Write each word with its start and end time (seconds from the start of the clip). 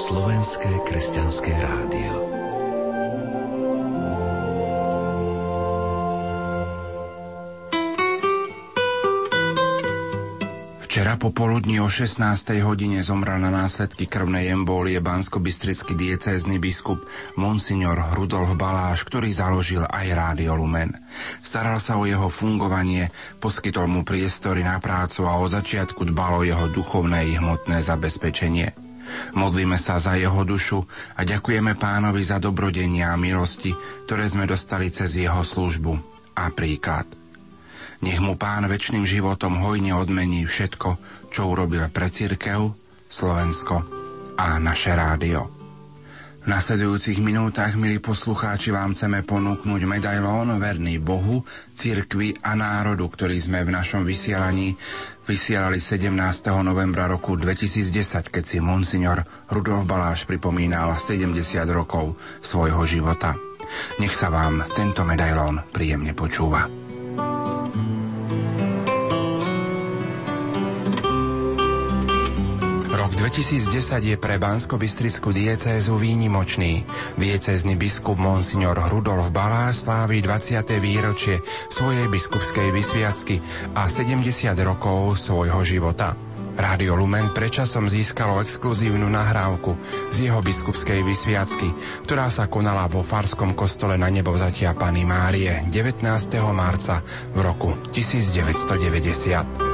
Slovenské 0.00 0.80
kresťanské 0.88 1.52
rádio. 1.60 2.12
Včera 10.80 11.20
popoludní 11.20 11.84
o 11.84 11.92
16. 11.92 12.16
hodine 12.64 13.04
zomrel 13.04 13.44
na 13.44 13.52
následky 13.52 14.08
krvnej 14.08 14.48
embólie 14.48 15.04
bansko-bystrický 15.04 15.92
diecézny 15.92 16.56
biskup 16.56 17.04
Monsignor 17.36 18.00
Rudolf 18.16 18.56
Baláš, 18.56 19.04
ktorý 19.04 19.28
založil 19.28 19.84
aj 19.84 20.16
Rádio 20.16 20.56
Lumen. 20.56 20.96
Staral 21.44 21.76
sa 21.76 22.00
o 22.00 22.08
jeho 22.08 22.32
fungovanie, 22.32 23.12
poskytol 23.36 23.84
mu 23.84 24.00
priestory 24.00 24.64
na 24.64 24.80
prácu 24.80 25.28
a 25.28 25.36
od 25.36 25.52
začiatku 25.52 26.08
dbalo 26.08 26.40
jeho 26.48 26.72
duchovné 26.72 27.28
i 27.28 27.36
hmotné 27.36 27.84
zabezpečenie. 27.84 28.79
Modlíme 29.36 29.76
sa 29.76 30.00
za 30.02 30.16
jeho 30.18 30.42
dušu 30.42 30.82
a 31.16 31.20
ďakujeme 31.22 31.78
pánovi 31.78 32.22
za 32.24 32.42
dobrodenia 32.42 33.14
a 33.14 33.20
milosti, 33.20 33.74
ktoré 34.06 34.26
sme 34.26 34.48
dostali 34.48 34.90
cez 34.90 35.18
jeho 35.18 35.44
službu 35.44 35.92
a 36.36 36.50
príklad. 36.50 37.06
Nech 38.00 38.16
mu 38.16 38.40
pán 38.40 38.64
väčšným 38.64 39.04
životom 39.04 39.60
hojne 39.60 39.92
odmení 39.92 40.48
všetko, 40.48 40.88
čo 41.28 41.52
urobil 41.52 41.84
pre 41.92 42.08
církev, 42.08 42.72
Slovensko 43.10 43.76
a 44.40 44.56
naše 44.56 44.96
rádio. 44.96 45.59
V 46.40 46.48
nasledujúcich 46.48 47.20
minútach, 47.20 47.76
milí 47.76 48.00
poslucháči, 48.00 48.72
vám 48.72 48.96
chceme 48.96 49.20
ponúknuť 49.28 49.84
medailón 49.84 50.56
verný 50.56 50.96
Bohu, 50.96 51.44
cirkvi 51.76 52.32
a 52.40 52.56
národu, 52.56 53.04
ktorý 53.12 53.36
sme 53.36 53.60
v 53.60 53.76
našom 53.76 54.08
vysielaní 54.08 54.72
vysielali 55.28 55.76
17. 55.76 56.16
novembra 56.64 57.12
roku 57.12 57.36
2010, 57.36 58.32
keď 58.32 58.44
si 58.48 58.56
monsignor 58.56 59.20
Rudolf 59.52 59.84
Baláš 59.84 60.24
pripomínal 60.24 60.96
70 60.96 61.36
rokov 61.68 62.16
svojho 62.40 62.88
života. 62.88 63.36
Nech 64.00 64.16
sa 64.16 64.32
vám 64.32 64.64
tento 64.72 65.04
medailón 65.04 65.60
príjemne 65.76 66.16
počúva. 66.16 66.79
2010 73.30 74.10
je 74.10 74.16
pre 74.18 74.42
Bansko-Bystrickú 74.42 75.30
diecézu 75.30 75.94
výnimočný. 75.94 76.82
Diecézny 77.14 77.78
biskup 77.78 78.18
Monsignor 78.18 78.74
Rudolf 78.90 79.30
Balá 79.30 79.70
slávi 79.70 80.18
20. 80.18 80.66
výročie 80.82 81.38
svojej 81.70 82.10
biskupskej 82.10 82.74
vysviacky 82.74 83.38
a 83.78 83.86
70 83.86 84.26
rokov 84.66 85.14
svojho 85.14 85.62
života. 85.62 86.18
Rádio 86.58 86.98
Lumen 86.98 87.30
predčasom 87.30 87.86
získalo 87.86 88.42
exkluzívnu 88.42 89.06
nahrávku 89.06 89.78
z 90.10 90.26
jeho 90.26 90.42
biskupskej 90.42 91.06
vysviacky, 91.06 91.70
ktorá 92.10 92.34
sa 92.34 92.50
konala 92.50 92.90
vo 92.90 93.06
Farskom 93.06 93.54
kostole 93.54 93.94
na 93.94 94.10
nebovzatia 94.10 94.74
Pany 94.74 95.06
Márie 95.06 95.70
19. 95.70 96.02
marca 96.50 96.98
v 97.30 97.38
roku 97.46 97.78
1990. 97.94 99.69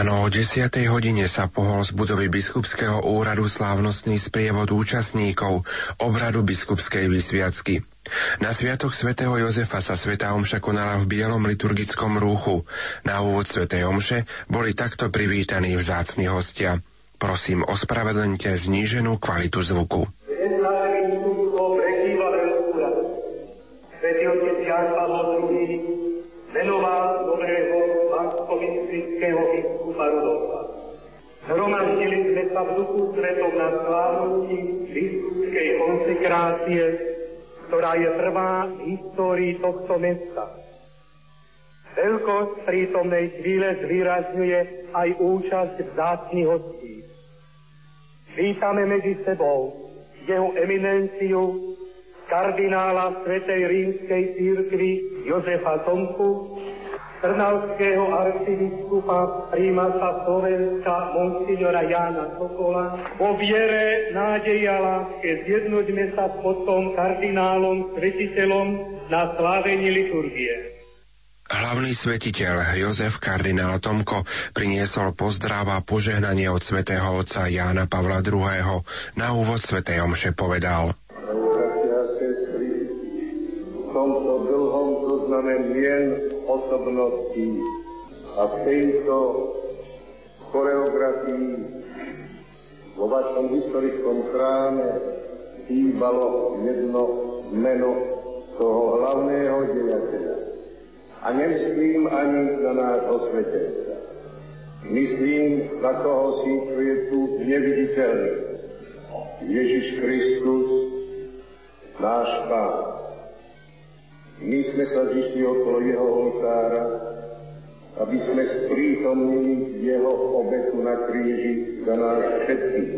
Ráno 0.00 0.24
o 0.24 0.32
10. 0.32 0.72
hodine 0.88 1.28
sa 1.28 1.52
pohol 1.52 1.84
z 1.84 1.92
budovy 1.92 2.32
biskupského 2.32 3.04
úradu 3.04 3.44
slávnostný 3.44 4.16
sprievod 4.16 4.72
účastníkov 4.72 5.60
obradu 6.00 6.40
biskupskej 6.40 7.04
vysviacky. 7.04 7.84
Na 8.40 8.48
sviatok 8.56 8.96
svätého 8.96 9.36
Jozefa 9.36 9.84
sa 9.84 10.00
sveta 10.00 10.32
omša 10.32 10.64
konala 10.64 10.96
v 10.96 11.04
bielom 11.04 11.44
liturgickom 11.44 12.16
rúchu. 12.16 12.64
Na 13.04 13.20
úvod 13.20 13.44
svätej 13.44 13.84
omše 13.84 14.24
boli 14.48 14.72
takto 14.72 15.12
privítaní 15.12 15.76
vzácni 15.76 16.32
hostia. 16.32 16.80
Prosím, 17.20 17.60
ospravedlňte 17.68 18.56
zníženú 18.56 19.20
kvalitu 19.20 19.60
zvuku. 19.60 20.08
Sa 32.60 32.68
v 32.68 32.76
duchu 32.76 33.16
svetom 33.16 33.52
na 33.56 33.68
slávnosti 33.72 34.58
biskupskej 34.92 35.68
konsekrácie, 35.80 36.82
ktorá 37.64 37.96
je 37.96 38.10
prvá 38.20 38.52
v 38.68 38.78
histórii 38.84 39.56
tohto 39.56 39.96
mesta. 39.96 40.44
Veľkosť 41.96 42.68
prítomnej 42.68 43.32
chvíle 43.40 43.80
zvýrazňuje 43.80 44.58
aj 44.92 45.08
účasť 45.16 45.76
vzácných 45.88 46.48
hostí. 46.52 47.00
Vítame 48.36 48.84
medzi 48.84 49.16
sebou 49.24 49.72
jeho 50.28 50.52
eminenciu 50.60 51.72
kardinála 52.28 53.24
Svetej 53.24 53.60
rímskej 53.72 54.22
církvy 54.36 54.90
Jozefa 55.24 55.80
Tomku, 55.88 56.59
trnavského 57.20 58.04
arcibiskupa 58.16 59.48
prímasa 59.52 60.24
Slovenska 60.24 61.12
monsignora 61.12 61.84
Jána 61.84 62.24
Sokola. 62.34 62.96
Po 63.20 63.36
viere, 63.36 64.08
nádeji 64.16 64.64
a 64.66 64.76
láske 64.80 65.44
zjednoďme 65.44 66.16
sa 66.16 66.32
pod 66.40 66.64
tom 66.64 66.96
kardinálom, 66.96 67.92
svetiteľom 67.96 68.68
na 69.12 69.28
slávení 69.36 69.92
liturgie. 69.92 70.80
Hlavný 71.50 71.92
svetiteľ 71.92 72.78
Jozef 72.78 73.18
kardinál 73.18 73.82
Tomko 73.82 74.22
priniesol 74.54 75.12
pozdrav 75.18 75.66
a 75.66 75.82
požehnanie 75.82 76.46
od 76.46 76.62
svätého 76.62 77.10
otca 77.10 77.50
Jána 77.50 77.90
Pavla 77.90 78.22
II. 78.22 78.86
Na 79.18 79.34
úvod 79.34 79.58
svätej 79.58 79.98
omše 79.98 80.30
povedal. 80.30 80.94
V 83.66 83.90
tomto 83.90 84.34
dlhom 84.46 84.88
zozname 85.02 85.54
mien 85.74 86.29
osobností 86.50 87.62
a 88.34 88.42
v 88.46 88.54
tejto 88.66 89.16
choreografii 90.50 91.54
vo 92.98 93.06
vašom 93.06 93.46
historickom 93.54 94.16
chráme 94.34 94.88
chýbalo 95.64 96.58
jedno 96.66 97.02
meno 97.54 97.90
toho 98.58 99.00
hlavného 99.00 99.58
dejateľa. 99.72 100.36
A 101.20 101.26
nemyslím 101.32 102.08
ani 102.10 102.42
na 102.64 102.72
náš 102.76 103.00
osvetenca. 103.08 103.94
Myslím 104.90 105.68
na 105.84 105.92
koho 106.00 106.42
si, 106.42 106.52
čo 106.66 106.76
je 106.80 106.96
tu 107.12 107.18
neviditeľný. 107.44 108.34
Ježiš 109.48 109.86
Kristus, 110.00 110.66
náš 112.00 112.30
Pán. 112.48 112.99
My 114.40 114.60
sme 114.72 114.84
sa 114.88 115.04
zišli 115.12 115.44
okolo 115.44 115.78
jeho 115.84 116.06
oltára, 116.08 116.84
aby 118.00 118.16
sme 118.24 118.42
sprítomnili 118.48 119.84
jeho 119.84 120.12
obetu 120.40 120.80
na 120.80 120.96
kríži 121.04 121.84
za 121.84 121.94
nás 121.94 122.20
všetkých. 122.48 122.92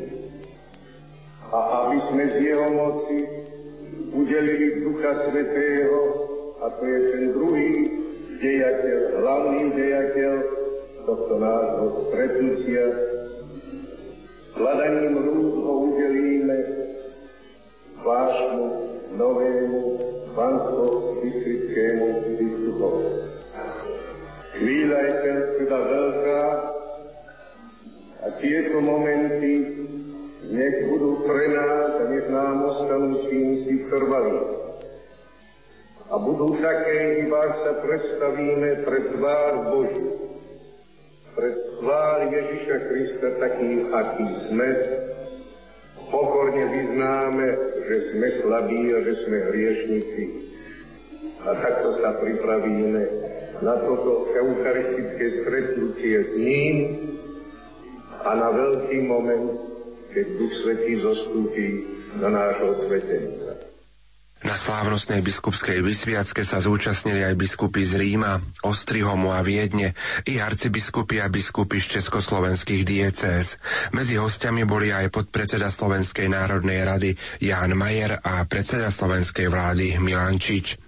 A 1.50 1.58
aby 1.82 1.98
sme 2.08 2.24
z 2.30 2.36
jeho 2.46 2.68
moci 2.70 3.18
udelili 4.14 4.86
Ducha 4.86 5.12
Svetého, 5.26 5.98
to 6.62 6.84
je 6.86 7.00
ten 7.10 7.24
druhý 7.34 7.70
dejateľ, 8.38 8.98
hlavný 9.22 9.62
dejateľ 9.74 10.32
tohto 11.06 11.34
nášho 11.42 11.86
stretnutia. 12.06 13.11
Biskupskej 65.42 65.82
vysviacke 65.82 66.46
sa 66.46 66.62
zúčastnili 66.62 67.26
aj 67.26 67.34
biskupy 67.34 67.82
z 67.82 67.98
Ríma, 67.98 68.38
Ostrihomu 68.62 69.34
a 69.34 69.42
Viedne 69.42 69.90
i 70.22 70.38
arcibiskupy 70.38 71.18
a 71.18 71.26
biskupy 71.26 71.82
z 71.82 71.98
československých 71.98 72.86
diecéz. 72.86 73.58
Medzi 73.90 74.22
hostiami 74.22 74.62
boli 74.62 74.94
aj 74.94 75.10
podpredseda 75.10 75.66
Slovenskej 75.66 76.30
národnej 76.30 76.86
rady 76.86 77.10
Ján 77.42 77.74
Majer 77.74 78.22
a 78.22 78.46
predseda 78.46 78.86
slovenskej 78.86 79.50
vlády 79.50 79.98
Milan 79.98 80.38
Čič. 80.38 80.78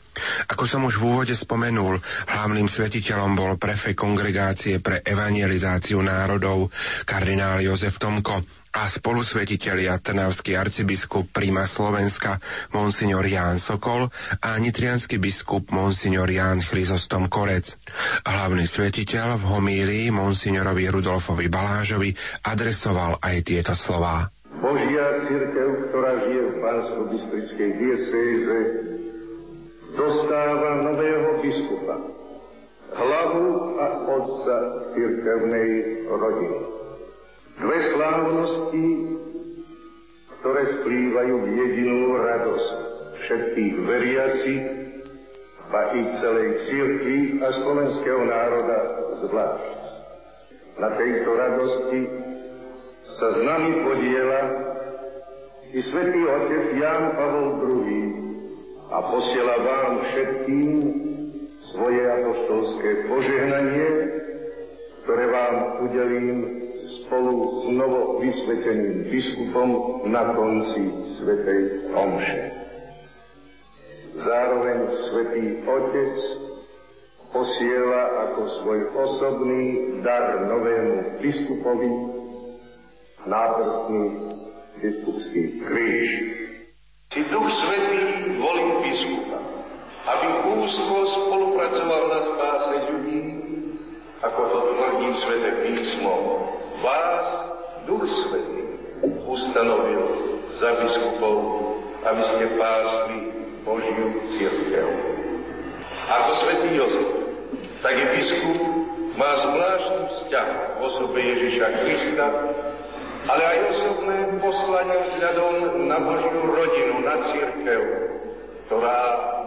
Ako 0.47 0.71
som 0.71 0.87
už 0.87 1.03
v 1.03 1.11
úvode 1.11 1.35
spomenul, 1.35 1.99
hlavným 2.31 2.71
svetiteľom 2.71 3.35
bol 3.35 3.59
prefekt 3.59 3.99
kongregácie 3.99 4.79
pre 4.79 5.03
evangelizáciu 5.03 5.99
národov, 5.99 6.71
kardinál 7.03 7.59
Jozef 7.59 7.99
Tomko, 7.99 8.39
a 8.75 8.91
spolusvetitelia 8.91 10.03
Trnavský 10.03 10.59
arcibiskup 10.59 11.31
Prima 11.31 11.63
Slovenska 11.63 12.43
Monsignor 12.75 13.23
Ján 13.23 13.63
Sokol 13.63 14.11
a 14.43 14.51
nitrianský 14.59 15.23
biskup 15.23 15.71
Monsignor 15.71 16.27
Ján 16.27 16.59
Chryzostom 16.59 17.31
Korec. 17.31 17.79
Hlavný 18.27 18.67
svetiteľ 18.67 19.39
v 19.39 19.45
homílii 19.47 20.07
Monsignorovi 20.11 20.91
Rudolfovi 20.91 21.47
Balážovi 21.47 22.11
adresoval 22.51 23.23
aj 23.23 23.37
tieto 23.47 23.79
slová. 23.79 24.27
Božia 24.59 25.23
církev, 25.31 25.69
ktorá 25.91 26.13
žije 26.27 26.43
v 26.43 26.55
Pánsko-Bystrickej 26.63 27.71
diecéze, 27.79 28.59
dostáva 29.95 30.71
nového 30.83 31.43
biskupa, 31.43 31.97
hlavu 32.95 33.47
a 33.79 33.87
otca 34.09 34.57
církevnej 34.95 35.71
rodiny. 36.11 36.64
Dve 37.55 37.79
slávnosti, 37.95 38.87
ktoré 40.41 40.63
splývajú 40.81 41.35
v 41.39 41.49
jedinú 41.55 42.19
radosť 42.19 42.77
všetkých 43.25 43.75
veriacich 43.85 44.65
a 45.75 45.91
i 45.91 46.07
celej 46.23 46.71
církvy 46.71 47.19
a 47.43 47.49
slovenského 47.51 48.23
národa 48.31 48.79
zvlášť. 49.27 49.75
Na 50.79 50.91
tejto 50.95 51.31
radosti 51.35 52.01
sa 53.19 53.27
s 53.35 53.39
nami 53.43 53.73
podiela 53.83 54.41
i 55.75 55.79
svätý 55.83 56.23
otec 56.23 56.79
Jan 56.79 57.05
Pavol 57.19 57.49
II, 57.59 58.25
a 58.95 58.99
posiela 59.11 59.57
vám 59.59 59.93
všetkým 60.07 60.71
svoje 61.75 62.03
apoštolské 62.07 63.11
požehnanie, 63.11 63.89
ktoré 65.03 65.25
vám 65.35 65.55
udelím 65.83 66.64
spolu 67.15 67.63
s 67.63 67.65
novo 67.79 68.01
vysveteným 68.19 69.07
biskupom 69.07 69.71
na 70.11 70.35
konci 70.35 70.83
Svetej 71.15 71.95
Omše. 71.95 72.43
Zároveň 74.19 74.79
Svetý 75.07 75.63
Otec 75.63 76.15
posiela 77.31 78.03
ako 78.27 78.43
svoj 78.59 78.81
osobný 78.99 79.63
dar 80.03 80.43
novému 80.43 81.23
biskupovi 81.23 81.91
náprstný 83.31 84.05
biskupský 84.83 85.43
kríž. 85.71 86.11
Si 87.15 87.23
Duch 87.31 87.47
Svetý 87.47 88.35
volí 88.43 88.91
biskupa, 88.91 89.39
aby 90.11 90.29
úzko 90.67 91.07
spolupracoval 91.07 92.03
na 92.11 92.21
spáse 92.27 92.75
ľudí, 92.91 93.23
ako 94.19 94.41
to 94.51 94.59
tvrdí 94.67 95.09
Svete 95.15 95.51
písmo. 95.63 96.15
Vás 96.83 97.29
Duch 97.87 98.09
Svetý 98.09 98.65
ustanovil 99.29 100.03
za 100.57 100.75
biskupov, 100.81 101.37
aby 102.03 102.23
ste 102.25 102.45
pásli 102.59 103.19
Božiu 103.63 104.19
církev. 104.35 104.89
Ako 106.11 106.31
Svetý 106.35 106.81
Jozef, 106.81 107.09
tak 107.85 107.95
i 108.01 108.07
biskup 108.17 108.61
má 109.15 109.31
zvláštny 109.39 110.03
vzťah 110.11 110.49
v 110.51 110.79
osobe 110.83 111.19
Ježiša 111.21 111.69
Krista, 111.85 112.27
ale 113.25 113.43
aj 113.45 113.59
osobné 113.73 114.19
poslanie 114.43 114.99
vzhľadom 115.09 115.55
na 115.89 115.99
Božiu 116.03 116.41
rodinu, 116.45 116.95
na 117.07 117.17
církev, 117.29 117.81
ktorá 118.69 119.01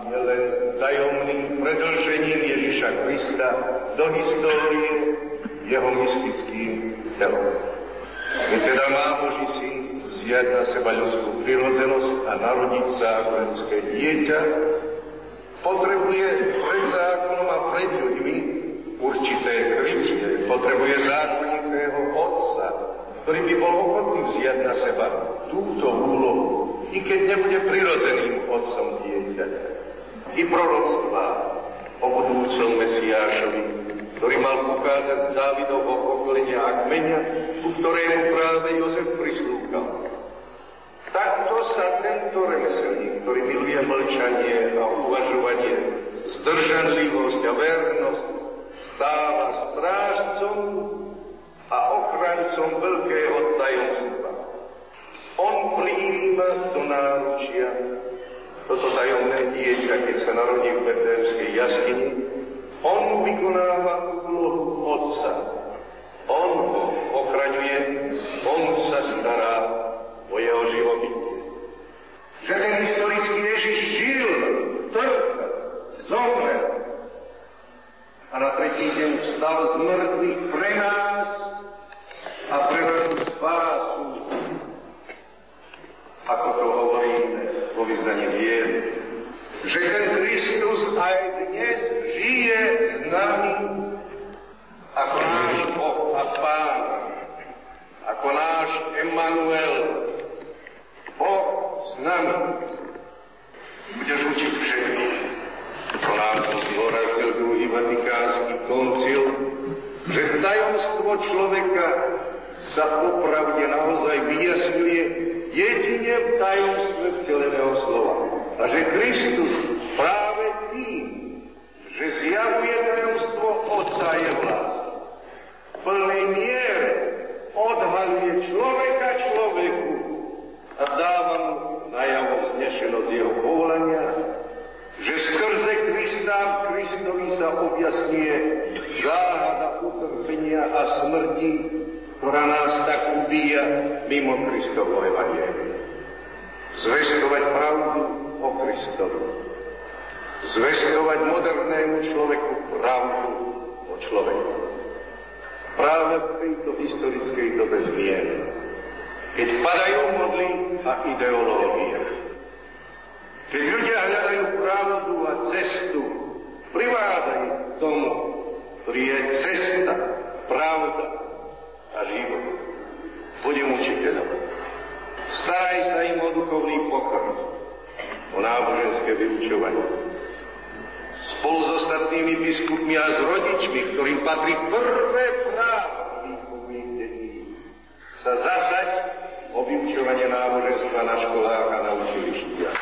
je 0.07 0.17
len 0.17 0.43
tajomným 0.81 1.61
predlžením 1.61 2.41
Ježiša 2.41 2.89
Krista 3.05 3.49
do 3.99 4.05
histórie 4.15 5.26
jeho 5.67 5.89
mystickým 5.99 6.71
telom. 7.19 7.51
My 8.51 8.57
teda 8.63 8.85
má 8.91 9.05
Boží 9.23 9.45
syn 9.59 9.75
vziať 10.15 10.45
na 10.51 10.63
seba 10.71 10.91
ľudskú 10.95 11.43
prirodzenosť 11.43 12.11
a 12.27 12.31
narodiť 12.39 12.85
sa 12.99 13.07
ako 13.23 13.31
ľudské 13.47 13.77
dieťa, 13.91 14.39
potrebuje 15.63 16.27
pred 16.55 16.83
zákonom 16.91 17.47
a 17.47 17.57
pred 17.75 17.89
ľuďmi 17.91 18.37
určité 19.03 19.53
krytie, 19.79 20.47
potrebuje 20.47 20.95
zákonitého 21.03 21.99
otca, 22.15 22.67
ktorý 23.23 23.39
by 23.43 23.53
bol 23.59 23.73
ochotný 23.75 24.21
vziať 24.31 24.57
na 24.63 24.73
seba 24.79 25.05
túto 25.51 25.87
úlohu, 25.87 26.45
i 26.95 26.99
keď 27.03 27.35
nebude 27.35 27.59
prirodzeným 27.67 28.47
otcom 28.47 28.87
dieťaťa. 29.03 29.63
I 30.37 30.41
proroctva 30.47 31.25
o 31.97 32.07
budúcom 32.07 32.69
Mesiášovi, 32.77 33.76
ktorý 34.17 34.35
mal 34.41 34.57
pochádzať 34.65 35.19
z 35.29 35.29
Dávidovho 35.37 35.95
pokolenia 36.01 36.57
a 36.57 36.71
kmeňa, 36.85 37.19
ku 37.61 37.69
ktorému 37.77 38.21
práve 38.33 38.69
Jozef 38.81 39.07
prislúkal. 39.13 39.87
Takto 41.13 41.55
sa 41.77 42.01
tento 42.01 42.39
remeselník, 42.45 43.23
ktorý 43.23 43.41
miluje 43.45 43.79
mlčanie 43.85 44.77
a 44.77 44.83
uvažovanie, 44.85 45.75
zdržanlivosť 46.41 47.41
a 47.45 47.53
vernosť, 47.53 48.27
stáva 48.93 49.45
strážcom 49.71 50.59
a 51.69 51.77
ochrancom 51.95 52.69
veľkého 52.81 53.37
tajomstva. 53.61 54.31
On 55.37 55.57
prijíma 55.77 56.49
do 56.73 56.81
náručia 56.89 57.69
toto 58.67 58.91
tajomné 58.99 59.55
dieťa, 59.55 59.95
keď 60.11 60.15
sa 60.27 60.31
narodí 60.35 60.69
v 60.75 60.83
Betlehemskej 60.83 61.49
jaskyni. 61.55 62.36
On 62.87 63.27
vykonáva 63.27 63.95
úlohu 64.23 64.63
otca. 64.87 65.31
On 66.31 66.51
ho 66.55 66.83
ochraňuje, 67.11 67.77
on 68.47 68.61
sa 68.87 68.99
stará 69.03 69.55
o 70.31 70.35
jeho 70.39 70.63
živobytie. 70.71 71.35
Že 72.47 72.53
ten 72.63 72.73
historický 72.87 73.35
Ježiš 73.43 73.77
žil, 73.99 74.31
trpel, 74.95 75.15
zomrel 76.07 76.63
a 78.31 78.35
na 78.39 78.49
tretí 78.55 78.87
deň 78.95 79.11
vstal 79.19 79.57
z 79.67 79.73
mŕtvych 79.83 80.41
pre 80.55 80.69
nás 80.79 81.27
a 82.47 82.55
pre 82.71 82.79
našu 82.87 83.15
spásu, 83.35 84.03
ako 86.27 86.47
to 86.55 86.65
hovoríme 86.71 87.43
vo 87.75 87.83
vyznaní. 87.83 88.36
Že 89.67 89.83
ten 89.83 90.05
Kristus 90.23 90.79
aj 90.95 91.17
dnes 91.51 91.79
žije 92.15 92.59
s 92.87 92.93
nami 93.11 93.55
ako 94.95 95.17
náš 95.19 95.57
Boh 95.75 96.15
a 96.15 96.23
Pán, 96.39 96.79
ako 98.07 98.27
náš 98.31 98.69
Emanuel, 99.03 99.75
Boh 101.19 101.83
s 101.83 101.91
nami. 101.99 102.63
Budeš 103.91 104.21
učiť 104.39 104.53
všetkých. 104.55 105.19
To 105.99 106.11
nám 106.15 106.37
to 106.47 106.55
zdôraznil 106.71 107.29
druhý 107.35 107.65
Vatikánsky 107.67 108.55
koncil, 108.71 109.21
že 110.15 110.21
tajomstvo 110.39 111.11
človeka 111.27 111.87
sa 112.71 113.03
popravde 113.03 113.67
naozaj 113.67 114.15
vyjasňuje 114.31 115.03
jedine 115.51 116.13
v 116.15 116.27
tajomstve 116.39 117.07
vteleného 117.19 117.73
slova. 117.83 118.36
A 118.57 118.63
že 118.65 118.89
Kristus 118.89 119.53
práve 119.93 120.45
tým, 120.73 121.05
že 121.93 122.05
zjavuje 122.25 122.73
tajomstvo 122.73 123.49
Otca 123.69 124.09
je 124.17 124.31
lásky, 124.33 124.93
v 125.69 125.75
plnej 125.85 126.25
odhaluje 127.53 128.33
človeka 128.49 129.09
človeku 129.29 129.93
a 130.77 130.85
dáva 130.89 131.35
mu 131.37 131.55
najavo 131.93 132.35
znešenosť 132.57 133.09
jeho 133.13 133.33
povolania, 133.45 134.05
že 135.05 135.13
skrze 135.21 135.73
Krista 135.93 136.37
v 136.37 136.53
Kristovi 136.73 137.27
sa 137.37 137.47
objasňuje 137.61 138.35
záhada 139.05 139.85
utrpenia 139.85 140.65
a 140.65 140.81
smrti, 141.01 141.51
ktorá 142.17 142.41
nás 142.41 142.73
tak 142.89 143.01
ubíja 143.25 143.63
mimo 144.09 144.49
Kristovo 144.49 145.05
Evangelium. 145.05 145.77
Zvestovať 146.77 147.43
pravdu 147.53 148.26
o 148.47 148.49
Kristovi. 148.63 149.21
Zvestovať 150.47 151.19
modernému 151.27 151.97
človeku 152.07 152.51
pravdu 152.79 153.31
o 153.91 153.95
človeku. 153.99 154.51
Práve 155.75 156.15
v 156.17 156.27
tejto 156.41 156.69
historickej 156.79 157.47
dobe 157.59 157.77
zmien, 157.91 158.27
keď 159.35 159.47
padajú 159.61 160.01
modly 160.17 160.49
a 160.87 160.93
ideológie, 161.11 161.99
Keď 163.47 163.63
ľudia 163.63 163.99
hľadajú 164.11 164.43
pravdu 164.59 165.13
a 165.23 165.33
cestu, 165.55 166.01
privádzajú 166.75 167.47
k 167.47 167.71
tomu, 167.79 168.09
ktorý 168.83 169.01
je 169.07 169.19
cesta, 169.39 169.93
pravda 170.51 171.05
a 171.95 171.99
život. 172.11 172.43
Budem 173.47 173.67
učiteľom. 173.77 174.29
Staraj 175.31 175.77
sa 175.91 175.99
im 176.11 176.17
o 176.19 176.29
duchovný 176.35 176.77
pokrm, 176.91 177.56
o 178.33 178.39
náboženské 178.41 179.11
vyučovanie. 179.15 179.85
Spolu 181.37 181.59
s 181.63 181.69
ostatnými 181.83 182.39
biskupmi 182.41 182.95
a 182.97 183.05
s 183.05 183.17
rodičmi, 183.21 183.79
ktorým 183.93 184.19
patrí 184.23 184.53
prvé 184.71 185.25
právo 185.51 186.01
výchovných 186.23 186.89
detí, 186.97 187.29
sa 188.23 188.33
zasaď 188.35 188.89
o 189.53 189.61
vyučovanie 189.63 190.27
náboženstva 190.27 191.01
na 191.03 191.15
školách 191.19 191.67
a 191.67 191.77
na 191.83 191.91
učilištiach. 191.93 192.79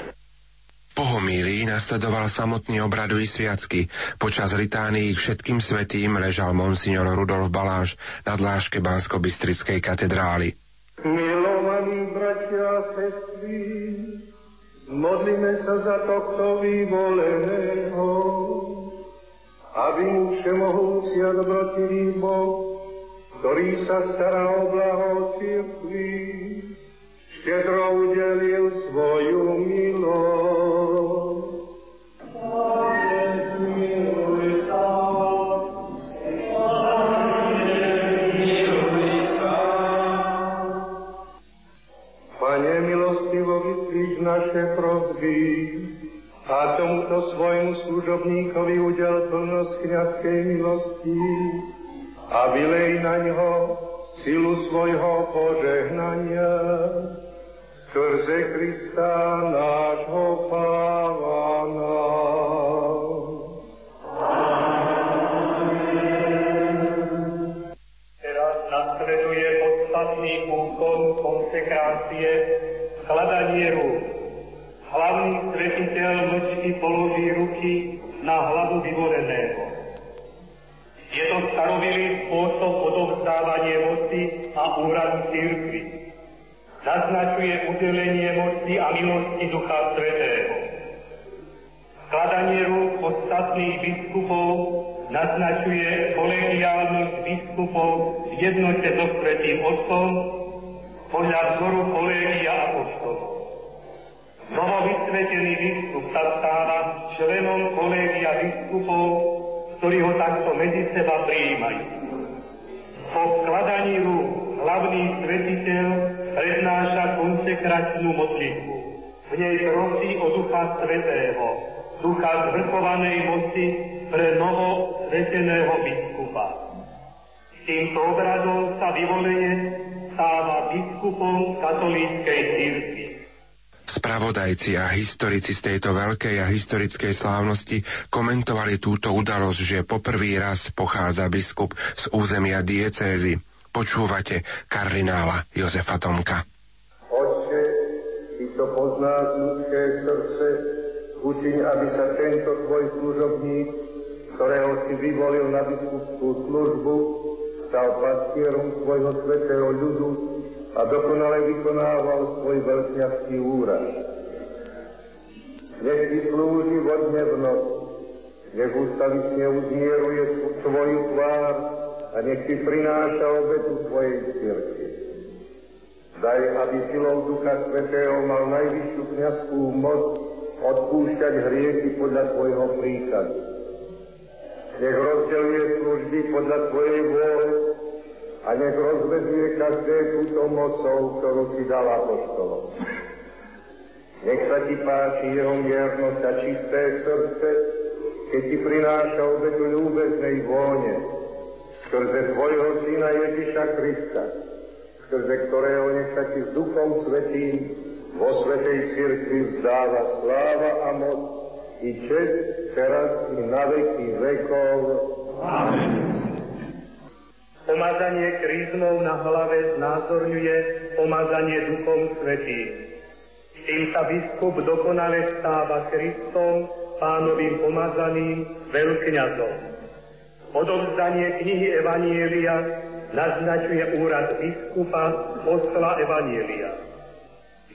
Po 0.95 1.03
homílii 1.03 1.67
nasledoval 1.67 2.31
samotný 2.31 2.79
obradový 2.79 3.27
sviacky. 3.27 3.91
Počas 4.15 4.55
litánií 4.55 5.11
k 5.11 5.19
všetkým 5.19 5.59
svetým 5.59 6.15
ležal 6.15 6.55
monsignor 6.55 7.11
Rudolf 7.11 7.51
Baláš 7.51 7.99
na 8.23 8.39
dláške 8.39 8.79
Bansko-Bystrickej 8.79 9.83
katedrály. 9.83 10.55
Milovaní 11.03 12.15
bratia 12.15 12.63
a 12.63 12.81
sestry, 12.95 13.59
modlíme 14.95 15.59
sa 15.67 15.75
za 15.83 15.97
tohto 16.07 16.63
vyvoleného, 16.63 18.09
aby 19.75 20.03
mu 20.07 20.23
všemohúci 20.39 21.19
a 21.19 21.31
dobrotivý 21.35 22.15
Boh, 22.15 22.79
ktorý 23.39 23.83
sa 23.83 23.97
stará 24.15 24.47
o 24.55 24.71
blaho 24.71 25.35
církvy, 25.35 26.15
štedro 27.43 28.07
udelil 28.07 28.54
svojmu 48.15 48.51
služobníkovi 48.55 48.79
udel 48.79 49.27
plnosť 49.27 49.73
kniazkej 49.83 50.39
milosti 50.47 51.19
a 52.31 52.39
vylej 52.55 53.03
na 53.03 53.15
ňo 53.27 53.53
silu 54.23 54.55
svojho 54.71 55.35
požehnania 55.35 56.51
skrze 57.91 58.39
Krista 58.55 59.15
nášho 59.51 60.47
Pána. 60.47 61.99
Teraz 68.23 68.57
nasleduje 68.71 69.47
podstatný 69.59 70.33
úkon 70.47 71.01
konsekrácie 71.19 72.31
skladanie 73.03 73.75
rúk. 73.75 74.15
Hlavný 74.95 75.51
svetiteľ 75.51 76.13
mlčky 76.31 76.69
položí 76.79 77.25
ruky 77.35 77.94
na 78.25 78.35
hlavu 78.41 78.81
vyvoleného. 78.81 79.63
Je 81.13 81.23
to 81.29 81.37
starobilý 81.53 82.25
spôsob 82.25 82.73
odovzdávania 82.91 83.77
moci 83.85 84.21
a 84.57 84.63
úradu 84.81 85.19
církvy. 85.31 85.81
Naznačuje 86.81 87.55
udelenie 87.71 88.29
moci 88.35 88.73
a 88.81 88.87
milosti 88.91 89.45
Ducha 89.53 89.79
Svetého. 89.93 90.53
Skladanie 92.05 92.61
rúk 92.65 92.93
ostatných 93.01 93.75
biskupov 93.81 94.49
naznačuje 95.13 96.17
kolegiálnosť 96.17 97.15
biskupov 97.25 97.89
v 98.29 98.31
jednote 98.41 98.89
so 98.97 99.05
Svetým 99.21 99.59
Otcom 99.65 100.09
podľa 101.13 101.41
vzoru 101.55 101.81
kolegia 101.93 102.53
apoštolov. 102.69 103.04
Novovysvetený 104.55 105.51
biskup 105.59 106.15
sa 106.15 106.23
stáva 106.39 106.77
členom 107.19 107.75
kolegia 107.75 108.39
biskupov, 108.39 109.19
ktorí 109.77 109.99
ho 109.99 110.15
takto 110.15 110.55
medzi 110.55 110.87
seba 110.95 111.27
prijímajú. 111.27 111.83
Po 113.11 113.43
skladaní 113.43 113.99
rúk 113.99 114.27
hlavný 114.63 115.03
svetiteľ 115.19 115.85
prednáša 116.39 117.19
konsekračnú 117.19 118.15
modlitbu. 118.15 118.75
V 119.27 119.31
nej 119.35 119.55
prosí 119.67 120.09
o 120.23 120.27
Ducha 120.39 120.63
Svetého, 120.79 121.45
Ducha 121.99 122.31
zvrchovanej 122.47 123.17
moci 123.27 123.65
pre 124.07 124.39
novo 124.39 125.03
sveteného 125.11 125.73
biskupa. 125.83 126.47
Týmto 127.67 127.99
obradom 128.07 128.79
sa 128.79 128.87
vyvolenie 128.95 129.51
stáva 130.15 130.71
biskupom 130.71 131.59
katolíckej 131.59 132.39
církvy. 132.55 133.24
Spravodajci 133.85 134.81
a 134.81 134.89
historici 134.89 135.53
z 135.53 135.61
tejto 135.71 135.93
veľkej 135.93 136.41
a 136.41 136.49
historickej 136.49 137.13
slávnosti 137.13 137.85
komentovali 138.09 138.81
túto 138.81 139.13
udalosť, 139.13 139.59
že 139.61 139.87
poprvý 139.87 140.41
raz 140.41 140.73
pochádza 140.73 141.29
biskup 141.29 141.77
z 141.77 142.09
územia 142.09 142.65
diecézy. 142.65 143.37
Počúvate 143.69 144.41
kardinála 144.65 145.45
Jozefa 145.53 146.01
Tomka. 146.01 146.41
Otče, 147.13 147.63
Ty 148.35 148.45
to 148.57 148.65
poznáš 148.73 149.27
ľudské 149.37 149.81
srdce, 150.01 150.47
učiň, 151.21 151.57
aby 151.61 151.87
sa 151.93 152.05
tento 152.17 152.51
Tvoj 152.65 152.83
služobník, 152.99 153.67
ktorého 154.35 154.71
si 154.83 154.93
vyvolil 154.99 155.45
na 155.53 155.61
biskupskú 155.63 156.27
službu, 156.49 156.95
stal 157.69 157.87
pastierom 158.01 158.67
svojho 158.81 159.11
svetého 159.23 159.67
ľudu 159.71 160.07
a 160.75 160.81
dokonale 160.83 161.39
vykonával 161.55 162.21
svoj 162.43 162.57
veľkňaský 162.67 163.35
úrad. 163.39 163.85
Nech 165.79 166.03
Ty 166.11 166.19
slúži 166.27 166.77
vodne 166.83 167.23
v 167.23 167.33
noc, 167.39 167.63
nech 168.55 168.73
ústavične 168.75 169.45
uzmieruje 169.55 170.23
Tvoju 170.65 170.99
tvár 171.15 171.55
a 172.11 172.17
nech 172.27 172.43
Ty 172.43 172.55
prináša 172.67 173.25
obetu 173.39 173.73
Tvojej 173.87 174.15
cirkvi. 174.35 174.87
Daj, 176.15 176.41
aby 176.63 176.77
silou 176.91 177.17
Ducha 177.27 177.55
Svetého 177.67 178.23
mal 178.23 178.43
najvyššiu 178.49 179.03
kniazskú 179.15 179.59
moc 179.79 180.03
odpúšťať 180.63 181.33
hriechy 181.51 181.89
podľa 181.99 182.23
Tvojho 182.35 182.65
príkazu. 182.79 183.41
Nech 184.75 184.97
rozdeluje 184.99 185.61
služby 185.79 186.19
podľa 186.35 186.57
Tvojej 186.71 187.01
vôle 187.15 187.54
a 188.45 188.49
nech 188.53 188.77
rozvezuje 188.77 189.57
každé 189.57 189.97
túto 190.13 190.41
mocou, 190.53 191.17
ktorú 191.17 191.43
si 191.57 191.63
dal 191.65 191.85
apoštolom. 191.89 192.63
Nech 194.25 194.41
sa 194.49 194.57
ti 194.69 194.75
páči 194.85 195.27
jeho 195.33 195.55
miernosť 195.65 196.21
a 196.21 196.31
čisté 196.45 196.81
srdce, 197.01 197.49
keď 198.29 198.41
ti 198.49 198.57
prináša 198.61 199.21
obetu 199.21 199.65
ľúbeznej 199.69 200.37
vône, 200.45 200.93
skrze 201.89 202.21
tvojho 202.33 202.69
syna 202.85 203.09
Ježiša 203.13 203.65
Krista, 203.77 204.23
skrze 205.05 205.35
ktorého 205.49 205.85
nech 205.93 206.11
sa 206.13 206.23
ti 206.33 206.39
s 206.45 206.49
Duchom 206.53 206.89
Svetým 207.05 207.55
vo 208.17 208.29
Svetej 208.45 208.79
Cirkvi 208.93 209.39
vzdáva 209.57 210.01
sláva 210.21 210.71
a 210.85 210.89
moc 211.01 211.21
i 211.81 211.89
čest 212.07 212.37
teraz 212.73 213.09
i 213.35 213.41
na 213.45 213.63
veky 213.69 214.07
vekov. 214.21 214.77
Amen. 215.43 216.14
Pomazanie 217.65 218.29
krízmou 218.45 219.01
na 219.01 219.17
hlave 219.25 219.73
znázorňuje 219.81 220.55
pomazanie 221.01 221.59
Duchom 221.65 222.13
Svetým. 222.21 222.69
Tým 223.65 223.81
sa 223.89 224.05
biskup 224.05 224.61
dokonale 224.61 225.25
stáva 225.41 225.89
Kristom, 225.89 226.69
pánovým 227.01 227.57
pomazaným 227.57 228.45
veľkňazom. 228.69 229.55
Odovzdanie 230.53 231.41
knihy 231.41 231.67
Evanielia 231.81 232.55
naznačuje 233.17 233.97
úrad 233.97 234.37
biskupa 234.37 235.03
posla 235.41 235.97
Evanielia. 236.05 236.69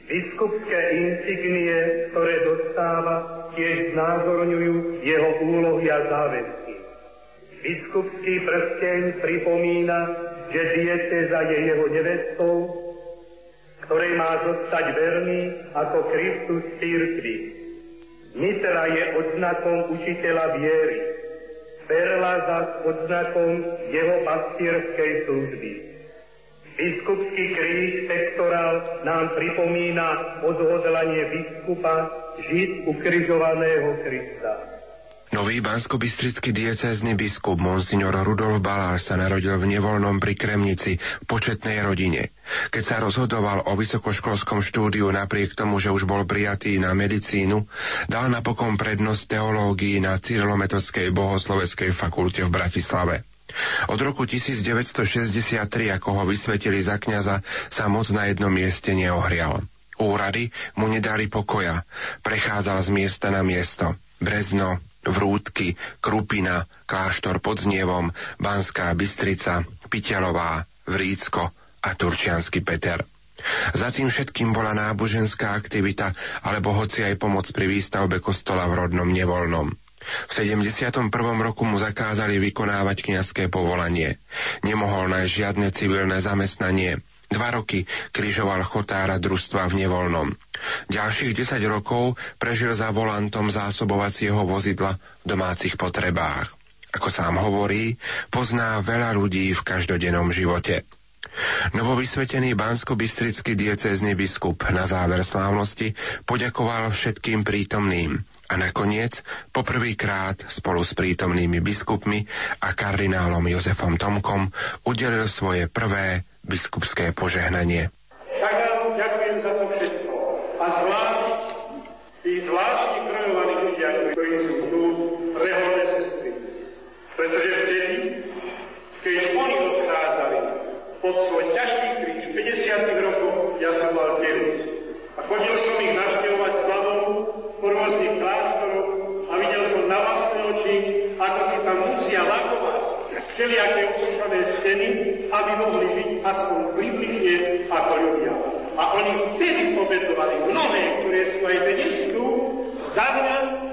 Biskupské 0.07 0.81
insignie, 1.03 2.11
ktoré 2.15 2.47
dostáva, 2.47 3.47
tiež 3.59 3.95
znázorňujú 3.99 5.03
jeho 5.03 5.31
úlohy 5.43 5.87
a 5.91 5.99
záväzky. 6.07 6.70
Biskupský 7.61 8.41
prsteň 8.41 9.21
pripomína, 9.21 9.99
že 10.49 10.63
dieceza 10.81 11.41
je 11.45 11.59
jeho 11.69 11.87
nevestou, 11.93 12.57
ktorej 13.85 14.17
má 14.17 14.33
zostať 14.49 14.87
verný 14.97 15.41
ako 15.77 15.99
Kristus 16.09 16.65
církvy. 16.81 17.37
Mitra 18.33 18.89
je 18.89 19.05
odznakom 19.13 19.93
učiteľa 19.93 20.47
viery, 20.57 20.99
perla 21.85 22.35
za 22.49 22.59
odznakom 22.89 23.53
jeho 23.93 24.17
pastierskej 24.25 25.11
služby. 25.29 25.73
Biskupský 26.81 27.45
kríž 27.61 28.09
pektorál 28.09 29.05
nám 29.05 29.37
pripomína 29.37 30.41
odhodlanie 30.49 31.29
biskupa 31.29 32.09
žiť 32.41 32.89
ukrižovaného 32.89 34.01
Krista. 34.01 34.70
Nový 35.31 35.63
banskobistrický 35.63 36.51
diecézny 36.51 37.15
biskup 37.15 37.63
Monsignor 37.63 38.19
Rudolf 38.27 38.59
Baláš 38.59 39.07
sa 39.07 39.15
narodil 39.15 39.55
v 39.63 39.79
nevoľnom 39.79 40.19
pri 40.19 40.35
Kremnici 40.35 40.99
v 40.99 41.25
početnej 41.31 41.87
rodine. 41.87 42.35
Keď 42.75 42.83
sa 42.83 42.99
rozhodoval 42.99 43.71
o 43.71 43.79
vysokoškolskom 43.79 44.59
štúdiu 44.59 45.07
napriek 45.15 45.55
tomu, 45.55 45.79
že 45.79 45.95
už 45.95 46.11
bol 46.11 46.27
prijatý 46.27 46.83
na 46.83 46.99
medicínu, 46.99 47.63
dal 48.11 48.27
napokon 48.27 48.75
prednosť 48.75 49.39
teológii 49.39 50.03
na 50.03 50.19
Cyrilometodskej 50.19 51.15
bohosloveckej 51.15 51.95
fakulte 51.95 52.43
v 52.43 52.51
Bratislave. 52.51 53.23
Od 53.87 53.99
roku 54.03 54.27
1963, 54.27 55.95
ako 55.95 56.09
ho 56.11 56.23
vysvetili 56.27 56.83
za 56.83 56.99
kňaza, 56.99 57.39
sa 57.71 57.87
moc 57.87 58.11
na 58.11 58.27
jednom 58.27 58.51
mieste 58.51 58.99
neohrial. 58.99 59.63
Úrady 60.03 60.51
mu 60.75 60.91
nedali 60.91 61.31
pokoja. 61.31 61.87
Prechádzal 62.27 62.83
z 62.83 62.91
miesta 62.91 63.31
na 63.31 63.47
miesto. 63.47 63.95
Brezno, 64.19 64.90
Vrútky, 65.05 65.77
Krupina, 66.05 66.69
Kláštor 66.85 67.41
pod 67.41 67.61
Znievom, 67.63 68.13
Banská 68.37 68.93
Bystrica, 68.93 69.65
Piteľová, 69.89 70.65
Vrícko 70.89 71.53
a 71.81 71.91
Turčiansky 71.97 72.61
Peter. 72.61 73.01
Za 73.73 73.89
tým 73.89 74.13
všetkým 74.13 74.53
bola 74.53 74.77
náboženská 74.77 75.57
aktivita 75.57 76.13
alebo 76.45 76.77
hoci 76.77 77.09
aj 77.09 77.17
pomoc 77.17 77.49
pri 77.49 77.73
výstavbe 77.73 78.21
kostola 78.21 78.69
v 78.69 78.85
rodnom 78.85 79.09
nevoľnom. 79.09 79.73
V 80.01 80.33
71. 80.33 81.13
roku 81.45 81.63
mu 81.69 81.77
zakázali 81.77 82.41
vykonávať 82.41 83.05
kňazské 83.05 83.53
povolanie. 83.53 84.17
Nemohol 84.65 85.13
nájsť 85.13 85.33
žiadne 85.33 85.69
civilné 85.73 86.17
zamestnanie. 86.25 87.05
Dva 87.31 87.49
roky 87.55 87.87
križoval 88.11 88.67
chotára 88.67 89.23
družstva 89.23 89.71
v 89.71 89.87
nevoľnom. 89.87 90.29
Ďalších 90.91 91.33
10 91.33 91.63
rokov 91.71 92.19
prežil 92.37 92.75
za 92.75 92.91
volantom 92.91 93.49
zásobovacieho 93.49 94.43
vozidla 94.43 94.99
v 95.23 95.25
domácich 95.25 95.79
potrebách. 95.79 96.51
Ako 96.91 97.07
sám 97.07 97.39
hovorí, 97.39 97.95
pozná 98.35 98.83
veľa 98.83 99.15
ľudí 99.15 99.55
v 99.55 99.63
každodennom 99.63 100.35
živote. 100.35 100.83
Novovysvetený 101.79 102.59
bansko-bystrický 102.59 103.55
diecézny 103.55 104.19
biskup 104.19 104.67
na 104.75 104.83
záver 104.91 105.23
slávnosti 105.23 105.95
poďakoval 106.27 106.91
všetkým 106.91 107.47
prítomným 107.47 108.19
a 108.51 108.55
nakoniec 108.59 109.23
poprvýkrát 109.55 110.43
spolu 110.51 110.83
s 110.83 110.99
prítomnými 110.99 111.63
biskupmi 111.63 112.27
a 112.67 112.75
kardinálom 112.75 113.47
Jozefom 113.47 113.95
Tomkom 113.95 114.51
udelil 114.83 115.31
svoje 115.31 115.71
prvé 115.71 116.27
biskupské 116.45 117.13
požehnanie. 117.13 117.93
Tak 118.41 118.55
vám 118.57 118.97
ďakujem 118.97 119.37
za 119.45 119.53
to 119.59 119.65
všetko. 119.77 120.15
A 120.61 120.67
zvlášť 120.69 121.27
tí 122.25 122.33
zvláštni 122.45 122.99
krojovaní 123.09 123.55
ľudia, 123.69 123.89
ktorí 124.13 124.35
sú 124.45 124.55
tu, 124.69 124.83
reholné 125.41 125.85
sestry. 125.89 126.31
Pretože 127.17 127.49
vtedy, 127.49 127.99
keď 129.05 129.17
oni 129.37 129.57
odchádzali 129.57 130.39
pod 131.01 131.17
svoj 131.29 131.45
ťažký 131.57 131.89
kríž 132.05 132.25
50 132.69 133.07
rokov, 133.09 133.35
ja 133.61 133.73
som 133.77 133.91
mal 133.97 134.21
9. 134.21 135.17
A 135.17 135.21
chodil 135.29 135.55
som 135.61 135.77
ich 135.81 135.93
navštevovať 135.97 136.53
s 136.57 136.63
hlavou 136.65 137.01
po 137.61 137.67
rôznych 137.69 138.15
kláštoroch 138.21 138.91
a 139.29 139.33
videl 139.37 139.65
som 139.69 139.83
na 139.89 139.99
vlastné 140.01 140.41
oči, 140.49 140.75
ako 141.21 141.41
si 141.45 141.57
tam 141.65 141.79
musia 141.89 142.21
lakovať 142.25 142.77
všelijaké 143.41 143.83
ukúšané 143.97 144.41
steny, 144.61 144.89
aby 145.33 145.51
mohli 145.57 145.87
byť 145.97 146.09
aspoň 146.29 146.61
približne 146.77 147.37
ako 147.73 147.93
ľudia. 147.97 148.33
A 148.77 148.83
oni 149.01 149.13
vtedy 149.33 149.81
obetovali 149.81 150.45
mnohé, 150.45 150.83
ktoré 151.01 151.21
sú 151.33 151.39
aj 151.49 151.59
dnes 151.73 151.95
tu, 152.13 152.25
za 152.93 153.09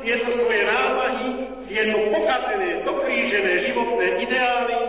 tieto 0.08 0.30
svoje 0.40 0.62
námahy, 0.72 1.52
tieto 1.68 2.00
pokazené, 2.16 2.80
dokrížené 2.88 3.54
životné 3.68 4.08
ideály 4.24 4.87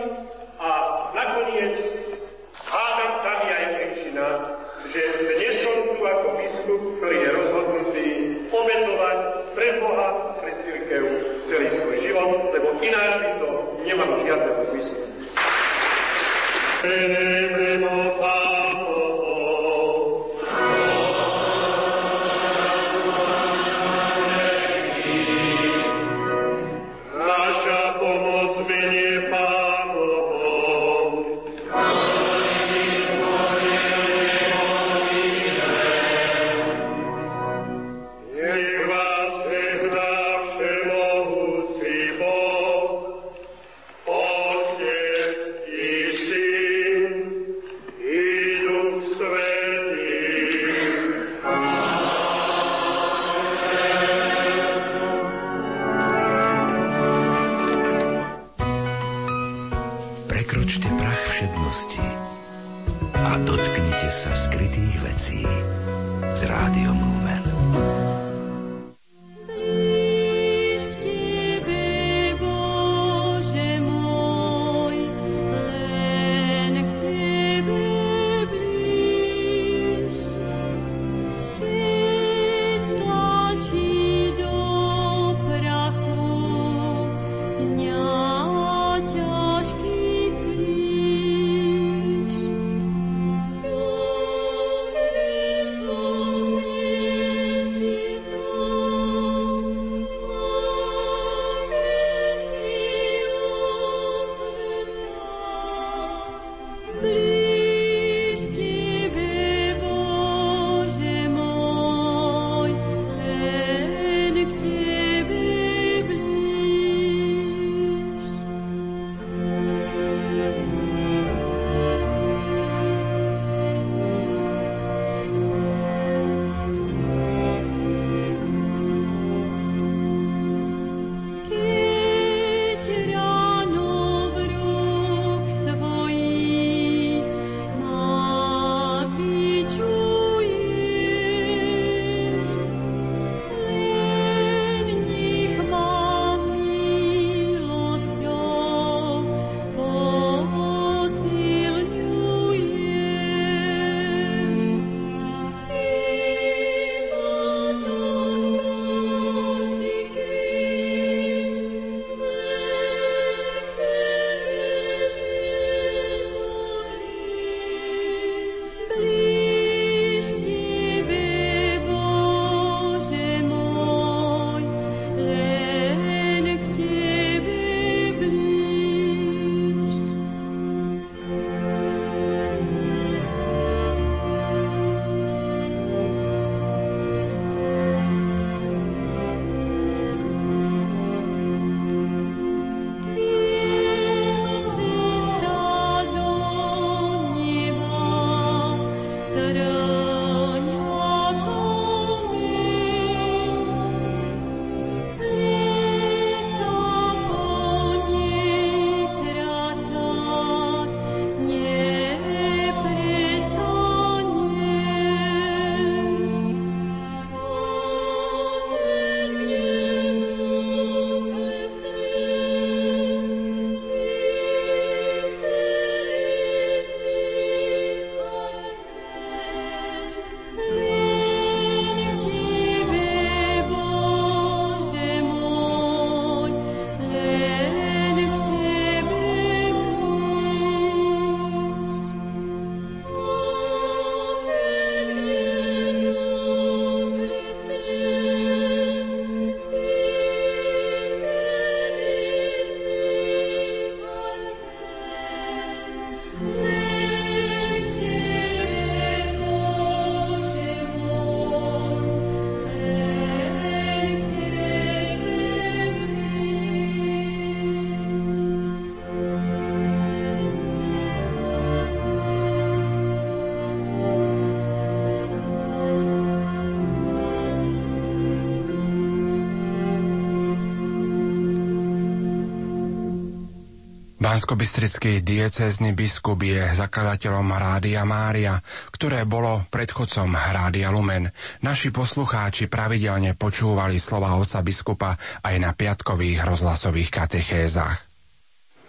Banskobystrický 284.39 285.19
diecézny 285.19 285.91
biskup 285.91 286.39
je 286.39 286.63
zakladateľom 286.71 287.59
Rádia 287.59 288.07
Mária, 288.07 288.55
ktoré 288.87 289.27
bolo 289.27 289.67
predchodcom 289.67 290.31
Rádia 290.31 290.95
Lumen. 290.95 291.27
Naši 291.59 291.91
poslucháči 291.91 292.71
pravidelne 292.71 293.35
počúvali 293.35 293.99
slova 293.99 294.39
otca 294.39 294.63
biskupa 294.63 295.19
aj 295.43 295.55
na 295.59 295.75
piatkových 295.75 296.47
rozhlasových 296.47 297.11
katechézach. 297.11 297.99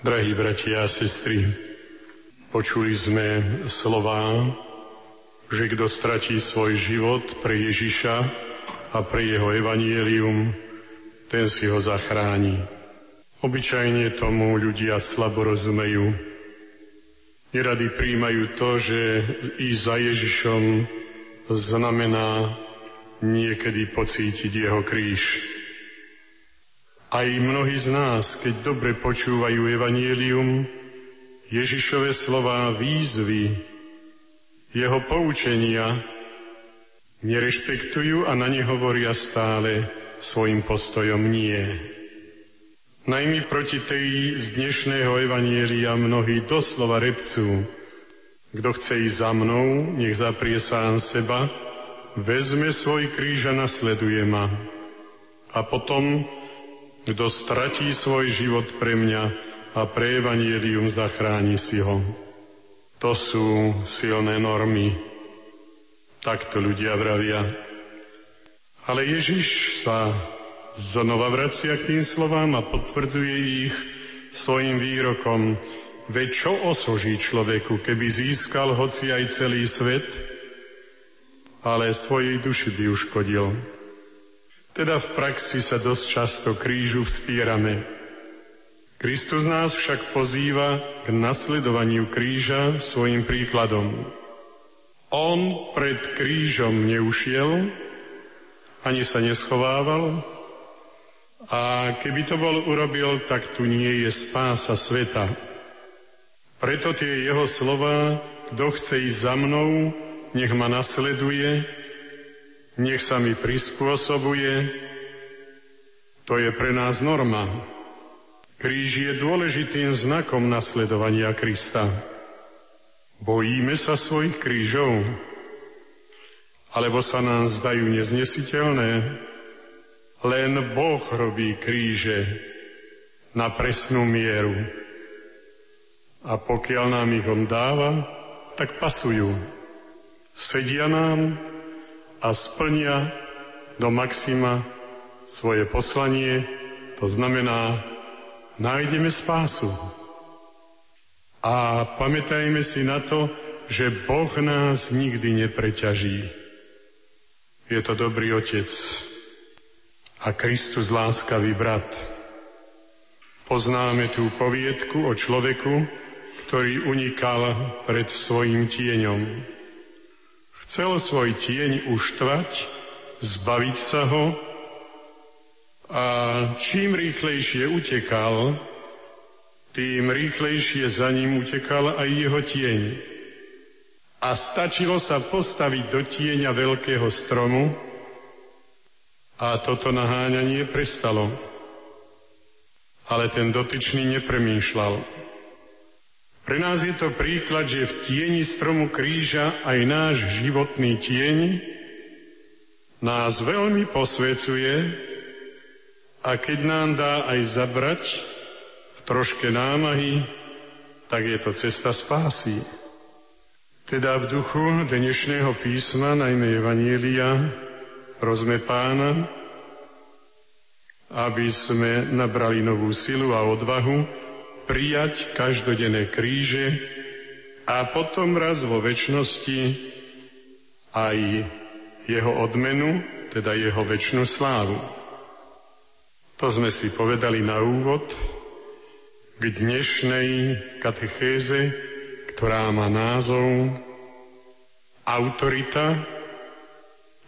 Drahí 0.07 0.39
bratia 0.39 0.87
a 0.87 0.89
sestry, 0.89 1.43
počuli 2.55 2.95
sme 2.95 3.59
slová, 3.67 4.47
že 5.51 5.67
kto 5.67 5.91
stratí 5.91 6.39
svoj 6.39 6.79
život 6.79 7.27
pre 7.43 7.59
Ježiša 7.59 8.17
a 8.95 9.03
pre 9.03 9.27
jeho 9.27 9.51
evanielium, 9.51 10.55
ten 11.27 11.51
si 11.51 11.67
ho 11.67 11.83
zachráni. 11.83 12.80
Obyčajne 13.41 14.21
tomu 14.21 14.61
ľudia 14.61 15.01
slabo 15.01 15.49
rozumejú. 15.49 16.13
Nerady 17.57 17.89
príjmajú 17.89 18.53
to, 18.53 18.77
že 18.77 19.01
ísť 19.57 19.81
za 19.81 19.97
Ježišom 19.97 20.63
znamená 21.49 22.53
niekedy 23.25 23.89
pocítiť 23.97 24.53
jeho 24.53 24.85
kríž. 24.85 25.41
Aj 27.09 27.25
mnohí 27.25 27.81
z 27.81 27.89
nás, 27.97 28.37
keď 28.37 28.61
dobre 28.61 28.93
počúvajú 28.93 29.73
Evangelium, 29.73 30.69
Ježišove 31.49 32.13
slova 32.13 32.77
výzvy, 32.77 33.57
jeho 34.77 35.01
poučenia, 35.09 35.97
nerešpektujú 37.25 38.29
a 38.29 38.37
na 38.37 38.53
ne 38.53 38.61
hovoria 38.69 39.17
stále 39.17 39.89
svojim 40.21 40.61
postojom 40.61 41.25
nie. 41.25 42.00
Najmä 43.01 43.49
proti 43.49 43.81
tej 43.81 44.37
z 44.37 44.61
dnešného 44.61 45.25
evanielia 45.25 45.97
mnohí 45.97 46.45
doslova 46.45 47.01
repcú. 47.01 47.65
Kto 48.53 48.77
chce 48.77 49.09
ísť 49.09 49.25
za 49.25 49.33
mnou, 49.33 49.97
nech 49.97 50.13
zaprie 50.13 50.61
sám 50.61 51.01
seba, 51.01 51.49
vezme 52.13 52.69
svoj 52.69 53.09
kríž 53.17 53.49
a 53.49 53.57
nasleduje 53.57 54.21
ma. 54.29 54.53
A 55.49 55.65
potom, 55.65 56.29
kto 57.09 57.33
stratí 57.33 57.89
svoj 57.97 58.29
život 58.29 58.69
pre 58.77 58.93
mňa 58.93 59.33
a 59.73 59.89
pre 59.89 60.21
evanielium 60.21 60.93
zachráni 60.93 61.57
si 61.57 61.81
ho. 61.81 62.05
To 63.01 63.17
sú 63.17 63.81
silné 63.89 64.37
normy. 64.37 64.93
Takto 66.21 66.61
ľudia 66.61 67.01
vravia. 67.01 67.49
Ale 68.85 69.09
Ježiš 69.09 69.81
sa 69.89 70.13
znova 70.81 71.29
vracia 71.29 71.77
k 71.77 71.87
tým 71.95 72.03
slovám 72.03 72.57
a 72.57 72.65
potvrdzuje 72.65 73.37
ich 73.69 73.75
svojim 74.33 74.81
výrokom. 74.81 75.61
Veď 76.11 76.29
čo 76.33 76.53
osoží 76.67 77.15
človeku, 77.21 77.85
keby 77.85 78.11
získal 78.11 78.75
hoci 78.75 79.13
aj 79.13 79.31
celý 79.31 79.69
svet, 79.69 80.09
ale 81.63 81.93
svojej 81.93 82.41
duši 82.41 82.73
by 82.75 82.85
uškodil. 82.91 83.55
Teda 84.75 84.97
v 84.97 85.07
praxi 85.13 85.61
sa 85.61 85.77
dosť 85.77 86.05
často 86.09 86.51
krížu 86.57 87.05
vspierame. 87.05 87.85
Kristus 88.97 89.45
nás 89.45 89.77
však 89.77 90.17
pozýva 90.17 90.81
k 91.05 91.13
nasledovaniu 91.15 92.09
kríža 92.09 92.81
svojim 92.81 93.23
príkladom. 93.23 93.93
On 95.11 95.73
pred 95.77 96.17
krížom 96.17 96.87
neušiel, 96.87 97.71
ani 98.87 99.03
sa 99.05 99.21
neschovával, 99.21 100.23
a 101.51 101.93
keby 101.99 102.23
to 102.23 102.39
bol 102.39 102.63
urobil, 102.63 103.19
tak 103.27 103.59
tu 103.59 103.67
nie 103.67 104.07
je 104.07 104.11
spása 104.15 104.79
sveta. 104.79 105.27
Preto 106.63 106.95
tie 106.95 107.27
jeho 107.27 107.43
slova, 107.51 108.23
kto 108.55 108.71
chce 108.71 109.11
ísť 109.11 109.19
za 109.19 109.35
mnou, 109.35 109.91
nech 110.31 110.53
ma 110.55 110.71
nasleduje, 110.71 111.67
nech 112.79 113.03
sa 113.03 113.19
mi 113.19 113.35
prispôsobuje, 113.35 114.71
to 116.23 116.39
je 116.39 116.55
pre 116.55 116.71
nás 116.71 117.03
norma. 117.03 117.51
Kríž 118.63 119.11
je 119.11 119.13
dôležitým 119.19 119.91
znakom 119.91 120.47
nasledovania 120.47 121.35
Krista. 121.35 121.91
Bojíme 123.19 123.75
sa 123.75 123.99
svojich 123.99 124.39
krížov, 124.39 125.03
alebo 126.71 127.03
sa 127.03 127.19
nám 127.19 127.51
zdajú 127.51 127.91
neznesiteľné, 127.91 129.19
len 130.25 130.77
Boh 130.77 131.01
robí 131.01 131.57
kríže 131.57 132.41
na 133.33 133.49
presnú 133.49 134.05
mieru. 134.05 134.57
A 136.29 136.37
pokiaľ 136.37 136.85
nám 136.93 137.09
ich 137.17 137.25
on 137.25 137.49
dáva, 137.49 138.05
tak 138.61 138.77
pasujú. 138.77 139.33
Sedia 140.37 140.85
nám 140.85 141.41
a 142.21 142.37
splnia 142.37 143.09
do 143.81 143.89
maxima 143.89 144.61
svoje 145.25 145.65
poslanie, 145.65 146.45
to 147.01 147.09
znamená, 147.09 147.81
nájdeme 148.61 149.09
spásu. 149.09 149.73
A 151.41 151.89
pamätajme 151.97 152.61
si 152.61 152.85
na 152.85 153.01
to, 153.01 153.33
že 153.73 154.05
Boh 154.05 154.29
nás 154.45 154.93
nikdy 154.93 155.47
nepreťaží. 155.47 156.29
Je 157.73 157.81
to 157.81 157.97
dobrý 157.97 158.37
otec, 158.37 158.69
a 160.21 160.37
Kristus 160.37 160.93
láskavý 160.93 161.57
brat. 161.57 161.89
Poznáme 163.49 164.13
tú 164.13 164.29
poviedku 164.37 165.09
o 165.09 165.17
človeku, 165.17 165.89
ktorý 166.47 166.85
unikal 166.93 167.57
pred 167.89 168.05
svojim 168.13 168.69
tieňom. 168.69 169.25
Chcel 170.61 171.01
svoj 171.01 171.35
tieň 171.41 171.89
uštvať, 171.89 172.69
zbaviť 173.25 173.77
sa 173.81 174.05
ho 174.07 174.37
a 175.91 176.05
čím 176.61 176.95
rýchlejšie 176.95 177.67
utekal, 177.67 178.61
tým 179.73 180.13
rýchlejšie 180.13 180.85
za 180.87 181.09
ním 181.11 181.41
utekal 181.41 181.97
aj 181.97 182.09
jeho 182.13 182.41
tieň. 182.45 182.83
A 184.21 184.37
stačilo 184.37 185.01
sa 185.01 185.17
postaviť 185.17 185.85
do 185.89 186.05
tieňa 186.05 186.53
veľkého 186.53 187.09
stromu, 187.09 187.73
a 189.41 189.57
toto 189.57 189.89
naháňanie 189.89 190.69
prestalo. 190.69 191.33
Ale 193.09 193.33
ten 193.33 193.49
dotyčný 193.51 194.05
nepremýšľal. 194.21 195.01
Pre 196.45 196.59
nás 196.61 196.85
je 196.85 196.93
to 196.93 197.09
príklad, 197.17 197.67
že 197.67 197.89
v 197.89 197.95
tieni 198.05 198.43
stromu 198.45 198.93
kríža 198.93 199.57
aj 199.65 199.79
náš 199.89 200.17
životný 200.29 201.01
tieň 201.01 201.39
nás 203.01 203.41
veľmi 203.41 203.89
posvecuje 203.89 204.93
a 206.21 206.37
keď 206.37 206.59
nám 206.61 206.89
dá 207.01 207.25
aj 207.33 207.41
zabrať 207.49 208.03
v 208.93 209.01
troške 209.09 209.49
námahy, 209.49 210.29
tak 211.09 211.25
je 211.25 211.39
to 211.41 211.57
cesta 211.57 211.97
spásy. 211.97 212.61
Teda 213.89 214.21
v 214.21 214.29
duchu 214.31 214.87
dnešného 214.87 215.57
písma, 215.59 216.15
najmä 216.15 216.61
Evanielia, 216.61 217.51
Prosme 218.21 218.61
pána, 218.61 219.25
aby 221.09 221.49
sme 221.49 222.05
nabrali 222.05 222.61
novú 222.61 222.93
silu 222.93 223.33
a 223.33 223.49
odvahu 223.49 224.05
prijať 224.69 225.33
každodenné 225.33 226.13
kríže 226.13 226.85
a 227.65 227.89
potom 227.89 228.37
raz 228.37 228.61
vo 228.69 228.77
väčšnosti 228.77 229.61
aj 230.93 231.17
jeho 232.05 232.33
odmenu, 232.45 233.01
teda 233.33 233.57
jeho 233.57 233.81
väčšnú 233.89 234.29
slávu. 234.29 234.77
To 236.45 236.47
sme 236.53 236.69
si 236.69 236.93
povedali 236.93 237.41
na 237.41 237.65
úvod 237.65 238.05
k 239.41 239.49
dnešnej 239.49 240.61
katechéze, 240.85 241.73
ktorá 242.37 242.69
má 242.69 242.93
názov 242.93 243.73
Autorita 245.09 246.20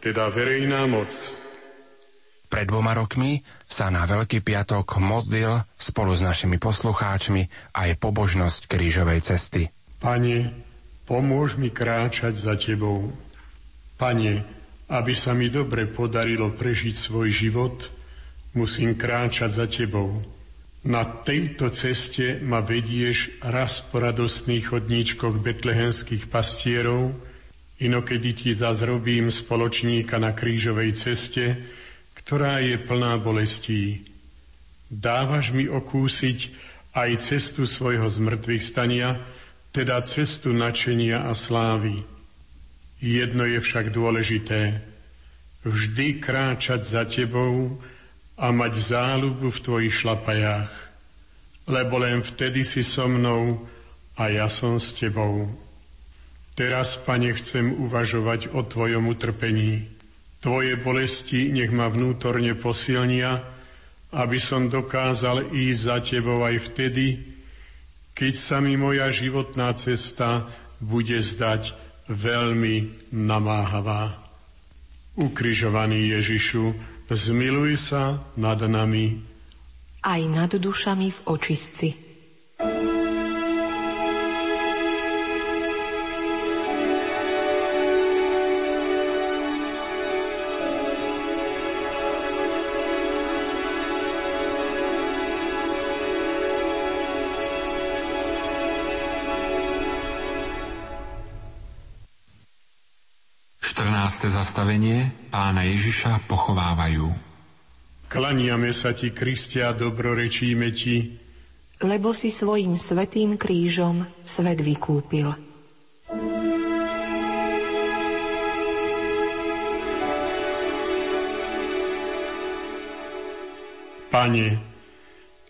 teda 0.02 0.28
verejná 0.34 0.84
moc. 0.90 1.08
Pred 2.50 2.68
dvoma 2.68 2.92
rokmi 2.92 3.40
sa 3.64 3.88
na 3.88 4.04
Veľký 4.04 4.44
piatok 4.44 5.00
modlil 5.00 5.64
spolu 5.80 6.12
s 6.12 6.20
našimi 6.20 6.60
poslucháčmi 6.60 7.48
aj 7.72 7.96
pobožnosť 7.96 8.68
krížovej 8.68 9.24
cesty. 9.24 9.72
Pane, 10.02 10.52
pomôž 11.08 11.56
mi 11.56 11.72
kráčať 11.72 12.36
za 12.36 12.58
Tebou. 12.60 13.08
Pane, 13.96 14.44
aby 14.92 15.12
sa 15.16 15.32
mi 15.32 15.48
dobre 15.48 15.88
podarilo 15.88 16.52
prežiť 16.52 16.92
svoj 16.92 17.32
život, 17.32 17.88
musím 18.52 19.00
kráčať 19.00 19.50
za 19.56 19.64
Tebou. 19.64 20.20
Na 20.82 21.06
tejto 21.06 21.70
ceste 21.72 22.42
ma 22.42 22.60
vedieš 22.60 23.38
raz 23.40 23.80
po 23.80 24.02
radostných 24.02 24.76
chodníčkoch 24.76 25.40
betlehenských 25.40 26.28
pastierov, 26.28 27.16
Inokedy 27.82 28.30
ti 28.38 28.50
zazrobím 28.54 29.26
spoločníka 29.34 30.22
na 30.22 30.30
krížovej 30.30 30.94
ceste, 30.94 31.58
ktorá 32.14 32.62
je 32.62 32.78
plná 32.78 33.18
bolestí. 33.18 34.06
Dávaš 34.86 35.50
mi 35.50 35.66
okúsiť 35.66 36.38
aj 36.94 37.10
cestu 37.18 37.66
svojho 37.66 38.06
zmrtvých 38.06 38.62
stania, 38.62 39.18
teda 39.74 39.98
cestu 40.06 40.54
načenia 40.54 41.26
a 41.26 41.34
slávy. 41.34 42.06
Jedno 43.02 43.42
je 43.50 43.58
však 43.58 43.90
dôležité. 43.90 44.78
Vždy 45.66 46.22
kráčať 46.22 46.86
za 46.86 47.02
tebou 47.02 47.82
a 48.38 48.54
mať 48.54 48.78
záľubu 48.78 49.50
v 49.50 49.58
tvojich 49.58 49.94
šlapajách, 50.06 50.70
lebo 51.66 51.98
len 51.98 52.22
vtedy 52.22 52.62
si 52.62 52.86
so 52.86 53.10
mnou 53.10 53.66
a 54.14 54.30
ja 54.30 54.46
som 54.46 54.78
s 54.78 54.94
tebou. 54.94 55.61
Teraz, 56.52 57.00
pane, 57.00 57.32
chcem 57.32 57.72
uvažovať 57.80 58.52
o 58.52 58.60
tvojom 58.60 59.08
utrpení. 59.08 59.88
Tvoje 60.42 60.76
bolesti 60.76 61.48
nech 61.48 61.72
ma 61.72 61.88
vnútorne 61.88 62.52
posilnia, 62.52 63.40
aby 64.12 64.36
som 64.36 64.68
dokázal 64.68 65.48
ísť 65.48 65.80
za 65.80 65.96
tebou 66.04 66.44
aj 66.44 66.72
vtedy, 66.72 67.32
keď 68.12 68.32
sa 68.36 68.60
mi 68.60 68.76
moja 68.76 69.08
životná 69.08 69.72
cesta 69.72 70.44
bude 70.76 71.16
zdať 71.16 71.72
veľmi 72.12 73.08
namáhavá. 73.16 74.20
Ukrižovaný 75.16 76.12
Ježišu, 76.20 76.76
zmiluj 77.08 77.78
sa 77.80 78.20
nad 78.36 78.60
nami. 78.60 79.20
Aj 80.02 80.20
nad 80.26 80.50
dušami 80.50 81.08
v 81.08 81.20
očistci. 81.30 82.01
14. 104.52 104.60
zastavenie 104.68 105.08
pána 105.32 105.64
Ježiša 105.64 106.28
pochovávajú. 106.28 107.08
Klaniame 108.12 108.76
sa 108.76 108.92
ti, 108.92 109.08
Kristia, 109.08 109.72
dobrorečíme 109.72 110.68
ti, 110.76 111.16
lebo 111.80 112.12
si 112.12 112.28
svojim 112.28 112.76
svetým 112.76 113.40
krížom 113.40 114.04
svet 114.20 114.60
vykúpil. 114.60 115.32
Pane, 124.12 124.48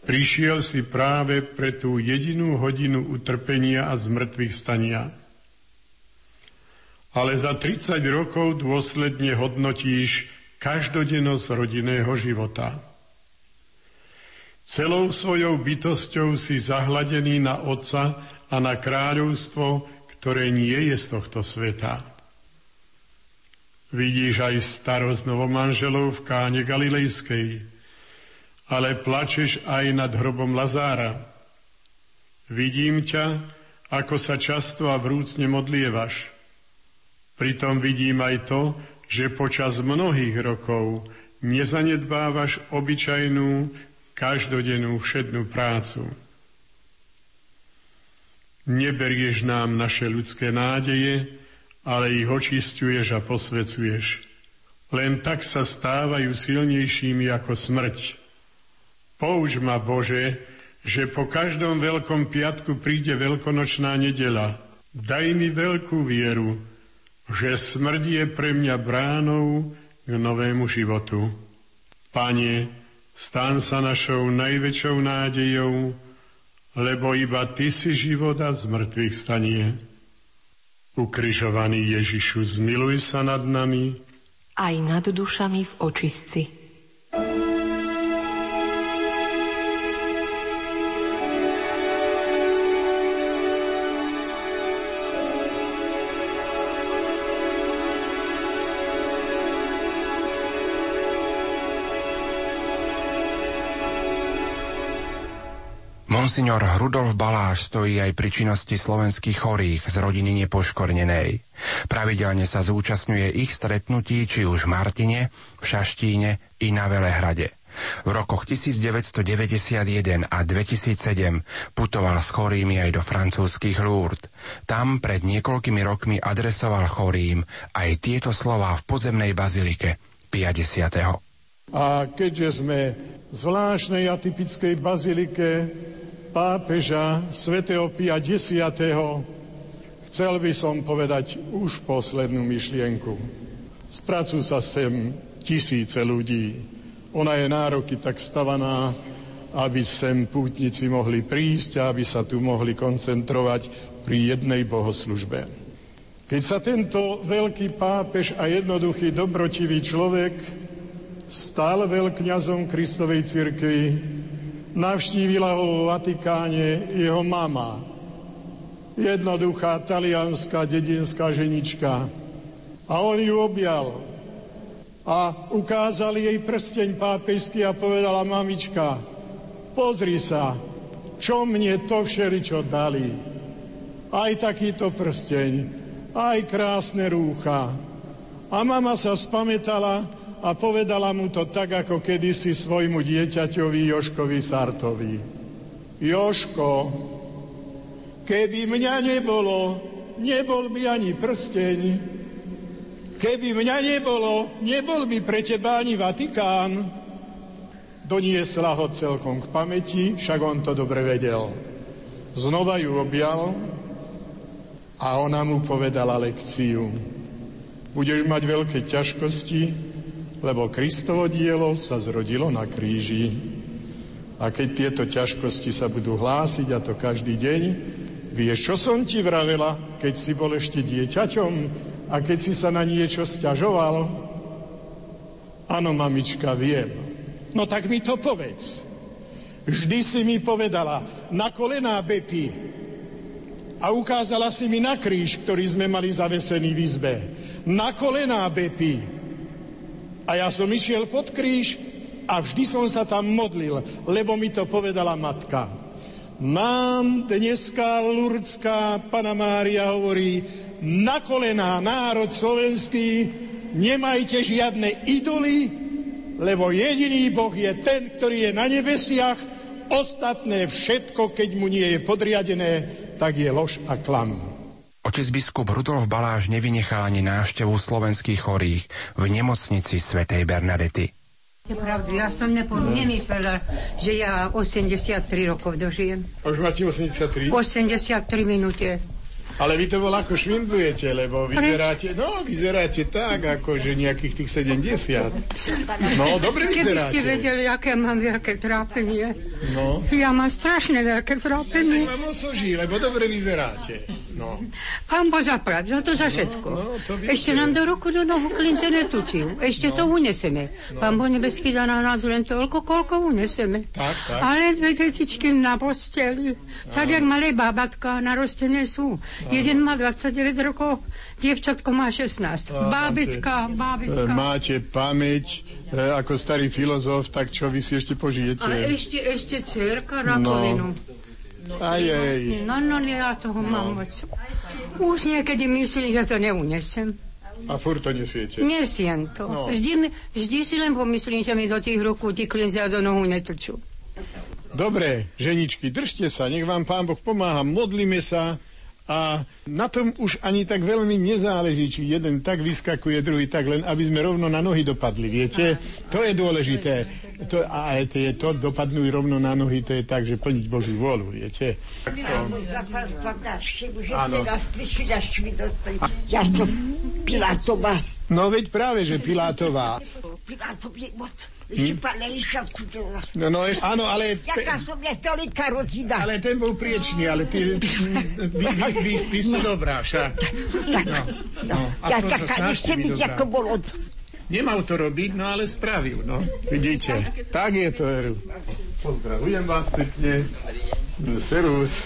prišiel 0.07 0.63
si 0.63 0.87
práve 0.87 1.43
pre 1.43 1.75
tú 1.75 1.99
jedinú 1.99 2.55
hodinu 2.63 3.03
utrpenia 3.11 3.91
a 3.91 3.99
zmrtvých 3.99 4.55
stania– 4.55 5.11
ale 7.13 7.37
za 7.37 7.53
30 7.53 8.01
rokov 8.09 8.65
dôsledne 8.65 9.37
hodnotíš 9.37 10.33
každodennosť 10.57 11.47
rodinného 11.53 12.09
života. 12.17 12.81
Celou 14.63 15.11
svojou 15.13 15.59
bytosťou 15.59 16.39
si 16.39 16.57
zahladený 16.57 17.43
na 17.43 17.61
Otca 17.67 18.17
a 18.49 18.57
na 18.63 18.79
kráľovstvo, 18.79 19.85
ktoré 20.17 20.55
nie 20.55 20.89
je 20.89 20.97
z 20.97 21.07
tohto 21.19 21.43
sveta. 21.43 22.01
Vidíš 23.93 24.41
aj 24.41 24.57
starosť 24.63 25.29
novomanželov 25.29 26.17
v 26.17 26.25
káne 26.25 26.61
Galilejskej, 26.65 27.61
ale 28.73 28.97
plačeš 28.97 29.61
aj 29.69 29.85
nad 29.93 30.13
hrobom 30.17 30.57
Lazára. 30.57 31.29
Vidím 32.49 33.05
ťa, 33.05 33.43
ako 33.93 34.17
sa 34.17 34.41
často 34.41 34.89
a 34.89 34.97
vrúcne 34.97 35.45
modlievaš– 35.45 36.25
Pritom 37.37 37.81
vidím 37.81 38.21
aj 38.21 38.37
to, 38.49 38.63
že 39.09 39.33
počas 39.33 39.81
mnohých 39.81 40.37
rokov 40.41 41.05
nezanedbávaš 41.45 42.63
obyčajnú, 42.71 43.69
každodennú 44.15 44.97
všednú 45.01 45.49
prácu. 45.51 46.07
Neberieš 48.71 49.43
nám 49.43 49.75
naše 49.75 50.07
ľudské 50.07 50.55
nádeje, 50.55 51.27
ale 51.83 52.15
ich 52.15 52.31
očistuješ 52.31 53.19
a 53.19 53.21
posvecuješ. 53.21 54.23
Len 54.95 55.19
tak 55.19 55.43
sa 55.43 55.67
stávajú 55.67 56.31
silnejšími 56.31 57.27
ako 57.33 57.59
smrť. 57.59 57.99
Pouč 59.19 59.59
ma, 59.59 59.83
Bože, 59.83 60.39
že 60.87 61.11
po 61.11 61.27
každom 61.27 61.83
veľkom 61.83 62.31
piatku 62.31 62.79
príde 62.79 63.19
veľkonočná 63.19 63.99
nedela. 63.99 64.63
Daj 64.95 65.27
mi 65.35 65.49
veľkú 65.51 66.07
vieru, 66.07 66.61
že 67.33 67.59
smrť 67.59 68.03
je 68.07 68.25
pre 68.29 68.53
mňa 68.53 68.77
bránou 68.79 69.73
k 70.05 70.13
novému 70.15 70.69
životu. 70.69 71.33
Pane, 72.13 72.69
stan 73.17 73.59
sa 73.59 73.81
našou 73.81 74.29
najväčšou 74.29 74.97
nádejou, 75.01 75.97
lebo 76.77 77.07
iba 77.17 77.45
Ty 77.53 77.73
si 77.73 77.97
život 77.97 78.41
a 78.41 78.53
z 78.53 78.69
mŕtvych 78.69 79.15
stanie. 79.17 79.77
Ukrižovaný 80.97 81.97
Ježišu, 81.97 82.45
zmiluj 82.45 83.01
sa 83.01 83.25
nad 83.25 83.41
nami, 83.49 83.97
aj 84.57 84.75
nad 84.85 85.05
dušami 85.09 85.65
v 85.65 85.73
očistci. 85.81 86.62
Monsignor 106.13 106.61
Rudolf 106.77 107.17
Baláš 107.17 107.73
stojí 107.73 107.97
aj 107.97 108.13
pri 108.13 108.29
činnosti 108.29 108.77
slovenských 108.77 109.33
chorých 109.33 109.89
z 109.89 109.97
rodiny 109.97 110.45
nepoškornenej. 110.45 111.41
Pravidelne 111.89 112.45
sa 112.45 112.61
zúčastňuje 112.61 113.33
ich 113.33 113.49
stretnutí 113.49 114.29
či 114.29 114.45
už 114.45 114.69
v 114.69 114.77
Martine, 114.77 115.21
v 115.57 115.65
Šaštíne 115.65 116.37
i 116.61 116.69
na 116.69 116.93
Velehrade. 116.93 117.57
V 118.05 118.13
rokoch 118.13 118.45
1991 118.45 120.29
a 120.29 120.39
2007 120.45 121.73
putoval 121.73 122.21
s 122.21 122.29
chorými 122.29 122.77
aj 122.77 122.91
do 122.93 123.01
francúzskych 123.01 123.81
Lourdes. 123.81 124.29
Tam 124.69 125.01
pred 125.01 125.25
niekoľkými 125.25 125.81
rokmi 125.81 126.21
adresoval 126.21 126.93
chorým 126.93 127.41
aj 127.73 127.89
tieto 128.05 128.37
slova 128.37 128.77
v 128.77 128.85
podzemnej 128.85 129.33
bazilike 129.33 129.97
50. 130.29 131.73
A 131.73 132.05
keďže 132.05 132.61
sme 132.61 132.93
zvláštnej 133.33 134.13
atypickej 134.13 134.77
bazilike 134.77 135.49
pápeža 136.33 137.21
svätého 137.29 137.93
Pia 137.93 138.17
X. 138.17 138.57
chcel 140.09 140.35
by 140.41 140.53
som 140.57 140.81
povedať 140.81 141.37
už 141.53 141.85
poslednú 141.85 142.41
myšlienku. 142.41 143.13
Spracujú 143.93 144.41
sa 144.41 144.65
sem 144.65 145.13
tisíce 145.45 146.01
ľudí. 146.01 146.57
Ona 147.13 147.37
je 147.37 147.47
nároky 147.53 148.01
tak 148.01 148.17
stavaná, 148.17 148.97
aby 149.53 149.85
sem 149.85 150.25
pútnici 150.25 150.89
mohli 150.89 151.21
prísť 151.21 151.85
a 151.85 151.93
aby 151.93 152.01
sa 152.01 152.25
tu 152.25 152.41
mohli 152.41 152.73
koncentrovať 152.73 153.69
pri 154.09 154.33
jednej 154.33 154.65
bohoslužbe. 154.65 155.45
Keď 156.25 156.41
sa 156.41 156.65
tento 156.65 157.21
veľký 157.29 157.77
pápež 157.77 158.33
a 158.41 158.49
jednoduchý 158.49 159.13
dobrotivý 159.13 159.85
človek 159.85 160.33
stal 161.29 161.85
veľkňazom 161.85 162.73
Kristovej 162.73 163.21
cirkvi, 163.29 163.81
Navštívila 164.73 165.53
ho 165.53 165.65
v 165.65 165.81
Vatikáne 165.93 166.89
jeho 166.97 167.21
mama. 167.21 167.81
Jednoduchá 168.97 169.85
talianská 169.85 170.65
dedinská 170.65 171.33
ženička. 171.33 172.09
A 172.89 172.95
on 173.05 173.21
ju 173.21 173.37
objal. 173.37 174.01
A 175.05 175.49
ukázal 175.53 176.17
jej 176.17 176.39
prsteň 176.41 176.97
pápežský 176.97 177.67
a 177.69 177.77
povedala, 177.77 178.25
mamička, 178.25 178.97
pozri 179.77 180.17
sa, 180.17 180.57
čo 181.21 181.45
mne 181.45 181.85
to 181.85 182.05
všeličo 182.07 182.65
dali. 182.65 183.13
Aj 184.13 184.31
takýto 184.37 184.93
prsteň, 184.93 185.53
aj 186.17 186.39
krásne 186.49 187.09
rúcha. 187.13 187.73
A 188.53 188.59
mama 188.61 188.97
sa 188.97 189.17
spametala, 189.17 190.05
a 190.43 190.59
povedala 190.59 191.15
mu 191.15 191.31
to 191.31 191.47
tak, 191.47 191.71
ako 191.87 192.03
kedysi 192.03 192.51
svojmu 192.51 192.99
dieťaťovi 192.99 193.95
Joškovi 193.95 194.41
Sartovi. 194.43 195.15
Joško, 196.03 196.71
keby 198.27 198.67
mňa 198.67 198.95
nebolo, 199.07 199.79
nebol 200.19 200.67
by 200.67 200.99
ani 200.99 201.15
prsteň. 201.15 201.79
Keby 203.23 203.55
mňa 203.55 203.77
nebolo, 203.87 204.59
nebol 204.67 205.07
by 205.07 205.23
pre 205.23 205.47
teba 205.47 205.79
ani 205.79 205.95
Vatikán. 205.95 206.91
Doniesla 208.03 208.75
ho 208.75 208.91
celkom 208.91 209.39
k 209.39 209.47
pamäti, 209.47 210.19
však 210.19 210.41
on 210.43 210.59
to 210.67 210.75
dobre 210.75 211.07
vedel. 211.07 211.55
Znova 212.35 212.83
ju 212.83 212.99
objal 212.99 213.55
a 214.99 215.23
ona 215.23 215.47
mu 215.47 215.63
povedala 215.63 216.19
lekciu. 216.19 216.91
Budeš 217.95 218.27
mať 218.27 218.43
veľké 218.43 218.79
ťažkosti, 218.91 219.92
lebo 220.43 220.69
Kristovo 220.69 221.31
dielo 221.31 221.79
sa 221.79 222.03
zrodilo 222.03 222.51
na 222.51 222.67
kríži. 222.67 223.31
A 224.43 224.51
keď 224.51 224.69
tieto 224.75 225.03
ťažkosti 225.07 225.71
sa 225.71 225.87
budú 225.87 226.19
hlásiť, 226.19 226.69
a 226.75 226.83
to 226.83 226.99
každý 226.99 227.39
deň, 227.39 227.63
vieš, 228.35 228.59
čo 228.67 228.75
som 228.75 229.07
ti 229.07 229.23
vravela, 229.23 229.79
keď 230.03 230.15
si 230.19 230.35
bol 230.35 230.51
ešte 230.59 230.83
dieťaťom 230.83 231.53
a 232.11 232.19
keď 232.19 232.39
si 232.43 232.53
sa 232.59 232.75
na 232.75 232.83
niečo 232.83 233.23
stiažoval? 233.23 234.11
Áno, 235.71 235.91
mamička, 235.95 236.59
viem. 236.59 236.91
No 237.55 237.71
tak 237.71 237.87
mi 237.87 238.03
to 238.03 238.19
povedz. 238.19 238.83
Vždy 239.63 239.99
si 240.03 240.21
mi 240.27 240.43
povedala, 240.43 241.31
na 241.31 241.55
kolená 241.55 242.03
Bepi. 242.03 242.51
A 243.79 243.95
ukázala 243.95 244.51
si 244.51 244.67
mi 244.67 244.83
na 244.83 244.99
kríž, 244.99 245.39
ktorý 245.47 245.63
sme 245.71 245.87
mali 245.87 246.11
zavesený 246.11 246.71
v 246.75 246.81
izbe. 246.83 247.15
Na 247.63 247.95
kolená 247.95 248.43
Bepi. 248.51 249.22
A 250.27 250.39
ja 250.39 250.49
som 250.49 250.71
išiel 250.71 251.11
pod 251.11 251.35
kríž 251.35 251.79
a 252.31 252.39
vždy 252.39 252.65
som 252.67 252.87
sa 252.87 253.03
tam 253.03 253.27
modlil, 253.27 253.83
lebo 254.07 254.39
mi 254.39 254.55
to 254.55 254.67
povedala 254.71 255.19
matka. 255.19 255.67
Nám 256.43 257.31
dneska 257.31 258.03
Lurdská 258.03 258.99
Pana 259.11 259.35
Mária 259.35 259.95
hovorí, 259.95 260.43
na 260.83 261.23
kolená 261.23 261.79
národ 261.79 262.35
slovenský, 262.35 263.31
nemajte 263.79 264.43
žiadne 264.43 265.07
idoly, 265.07 265.71
lebo 266.43 266.75
jediný 266.75 267.31
Boh 267.31 267.55
je 267.55 267.71
ten, 267.87 268.11
ktorý 268.19 268.51
je 268.51 268.53
na 268.55 268.67
nebesiach, 268.67 269.39
ostatné 269.93 270.67
všetko, 270.67 271.31
keď 271.31 271.49
mu 271.55 271.71
nie 271.71 271.87
je 271.95 271.99
podriadené, 272.03 272.73
tak 273.21 273.39
je 273.39 273.51
lož 273.53 273.79
a 273.87 273.95
klam. 274.01 274.52
Otec 275.03 275.35
biskup 275.35 275.67
Rudolf 275.67 276.07
Baláš 276.07 276.47
nevynechal 276.47 277.03
ani 277.03 277.27
návštevu 277.27 277.75
slovenských 277.75 278.39
chorých 278.39 278.87
v 279.19 279.25
nemocnici 279.35 279.99
svätej 279.99 280.47
Bernadety. 280.47 281.11
Pravdu, 281.63 282.15
ja 282.19 282.31
som 282.31 282.51
nepo, 282.51 282.79
nemyslela, 282.79 283.63
že 283.99 284.19
ja 284.19 284.51
83 284.51 285.27
rokov 285.47 285.79
dožijem. 285.79 286.23
A 286.43 286.51
už 286.51 286.59
máte 286.59 286.87
83? 286.87 287.51
83 287.51 288.47
minúte. 288.47 289.03
Ale 289.61 289.77
vy 289.77 289.87
to 289.91 290.01
bol 290.01 290.13
ako 290.13 290.33
švindlujete, 290.33 291.13
lebo 291.13 291.45
vyzeráte, 291.51 292.17
no 292.17 292.41
vyzeráte 292.47 293.09
tak, 293.09 293.45
ako 293.45 293.77
že 293.77 293.93
nejakých 293.99 294.45
tých 294.45 294.51
70. 294.51 296.17
No, 296.17 296.41
dobre 296.41 296.73
vyzeráte. 296.73 297.13
Keby 297.13 297.21
ste 297.21 297.21
vedeli, 297.21 297.63
aké 297.69 297.93
mám 297.93 298.17
veľké 298.17 298.57
trápenie. 298.57 299.37
No. 299.77 300.01
Ja 300.09 300.33
mám 300.33 300.49
strašne 300.49 301.05
veľké 301.05 301.37
trápenie. 301.39 302.09
Ja 302.09 302.17
vám 302.17 302.33
osoží, 302.33 302.75
lebo 302.79 302.97
dobre 302.97 303.29
vyzeráte. 303.29 304.09
No. 304.33 304.59
Pán 305.07 305.29
Boh 305.29 305.45
zaplať, 305.45 305.93
za 305.93 306.01
to 306.01 306.13
za 306.17 306.29
všetko. 306.33 306.69
No, 306.73 306.83
no, 306.83 306.99
to 307.05 307.13
Ešte 307.29 307.53
nám 307.53 307.77
do 307.77 307.85
ruku 307.85 308.11
do 308.11 308.25
nohu 308.25 308.49
klince 308.51 308.89
netučil. 308.89 309.61
Ešte 309.61 309.93
no. 309.93 309.95
to 309.95 310.03
uneseme. 310.09 310.73
No. 310.97 310.99
Pán 310.99 311.15
Boh 311.21 311.29
nebeský 311.29 311.71
dá 311.71 311.85
na 311.85 312.01
nás 312.01 312.25
len 312.25 312.43
toľko, 312.43 312.83
koľko 312.83 313.29
uneseme. 313.29 313.87
Tak, 313.93 314.17
tak. 314.27 314.41
Ale 314.41 314.75
dve 314.75 314.97
detičky 314.97 315.53
na 315.53 315.77
posteli. 315.77 316.57
Tak, 316.91 317.07
jak 317.13 317.23
malé 317.23 317.53
bábatka 317.53 318.19
narostené 318.19 318.89
sú. 318.89 319.21
Jeden 319.51 319.83
má 319.83 319.99
29 319.99 320.55
rokov, 320.63 321.03
dievčatko 321.43 321.89
má 321.91 322.13
16. 322.13 322.71
Bábitka, 322.71 323.67
bábitka. 323.73 324.31
Máte 324.31 324.79
pamäť, 324.79 325.67
e, 325.91 325.99
ako 325.99 326.39
starý 326.39 326.71
filozof, 326.71 327.33
tak 327.33 327.51
čo 327.51 327.67
vy 327.73 327.83
si 327.83 327.99
ešte 327.99 328.15
požijete? 328.15 328.63
A 328.63 328.77
ešte, 328.87 329.19
ešte 329.19 329.65
cerka 329.65 330.23
rakovinu. 330.23 330.95
No. 331.63 331.75
Aj, 331.79 332.03
aj. 332.03 332.67
No, 332.67 332.83
no, 332.83 332.99
ja 333.03 333.39
toho 333.39 333.63
no. 333.63 333.71
mám 333.71 333.87
moc. 333.99 334.11
Už 334.99 335.19
niekedy 335.27 335.65
myslím, 335.67 336.11
že 336.15 336.23
to 336.27 336.37
neunesem. 336.39 337.15
A 337.71 337.79
furt 337.79 338.03
to 338.03 338.11
nesiete? 338.11 338.59
Nesiem 338.59 339.31
to. 339.31 339.47
No. 339.47 339.71
Vždy, 339.71 340.11
vždy 340.35 340.59
si 340.67 340.75
len 340.83 340.99
pomyslím, 340.99 341.47
že 341.47 341.55
mi 341.55 341.71
do 341.71 341.79
tých 341.79 342.03
rukov 342.03 342.35
tí 342.35 342.51
klinzia 342.51 342.91
do 342.91 342.99
nohu 342.99 343.23
netrčú. 343.23 343.79
Dobre, 344.73 345.29
ženičky, 345.37 345.93
držte 345.93 346.33
sa, 346.33 346.49
nech 346.49 346.65
vám 346.65 346.89
Pán 346.89 347.05
Boh 347.05 347.21
pomáha, 347.21 347.61
modlíme 347.61 348.25
sa, 348.25 348.57
a 349.13 349.45
na 349.69 349.87
tom 349.93 350.17
už 350.17 350.41
ani 350.41 350.65
tak 350.65 350.81
veľmi 350.81 351.21
nezáleží, 351.21 351.93
či 351.93 352.09
jeden 352.09 352.41
tak 352.41 352.65
vyskakuje, 352.65 353.21
druhý 353.21 353.45
tak, 353.45 353.69
len 353.69 353.85
aby 353.85 354.09
sme 354.09 354.25
rovno 354.25 354.49
na 354.49 354.65
nohy 354.65 354.81
dopadli, 354.81 355.29
viete? 355.29 355.77
To 356.09 356.25
je 356.25 356.33
dôležité. 356.33 357.05
To, 357.53 357.61
a 357.67 358.01
to, 358.09 358.19
to 358.39 358.49
dopadnú 358.57 359.05
rovno 359.13 359.37
na 359.37 359.53
nohy, 359.53 359.85
to 359.85 359.93
je 359.93 360.05
tak, 360.09 360.25
že 360.25 360.41
plniť 360.41 360.65
Božiu 360.71 360.97
vôľu, 360.97 361.37
viete? 361.37 361.77
Áno. 364.17 364.41
Ja 366.33 366.43
som 366.49 366.69
Pilátová. 367.29 367.95
No 368.33 368.49
veď 368.49 368.73
práve, 368.73 369.05
že 369.05 369.21
Pilátová. 369.21 370.01
Pilátov 370.43 370.93
je 370.99 371.09
moc 371.15 371.35
Vypalejša 371.73 372.63
No, 373.41 373.49
no, 373.49 373.65
eš, 373.65 373.81
áno, 373.81 374.05
ale... 374.05 374.45
Jaká 374.45 374.77
som 374.85 375.01
je 375.01 375.15
tolika 375.25 375.73
rodina. 375.73 376.21
Ale 376.21 376.37
ten 376.37 376.61
bol 376.61 376.77
priečný, 376.77 377.25
ale 377.25 377.49
ty... 377.49 377.81
Vy, 378.53 378.67
vy, 378.77 378.91
vy, 379.01 379.13
vy 379.33 379.41
ste 379.41 379.59
no. 379.63 379.73
dobrá, 379.73 380.05
však. 380.05 380.37
Tak, 380.93 381.07
no, 381.09 381.23
no. 381.65 381.79
Ja 382.05 382.19
taká 382.21 382.69
nechcem 382.69 382.99
byť, 383.09 383.19
ako 383.33 383.43
bol 383.49 383.65
od... 383.73 383.85
Nemal 384.53 384.85
to 384.85 385.01
robiť, 385.01 385.33
no 385.33 385.49
ale 385.49 385.65
spravil, 385.65 386.29
no. 386.29 386.45
Vidíte, 386.69 387.33
tak 387.49 387.73
je 387.73 387.89
to, 387.89 388.05
Eru. 388.05 388.37
Pozdravujem 389.01 389.65
vás 389.65 389.89
pekne. 389.89 390.45
Serus. 391.41 392.05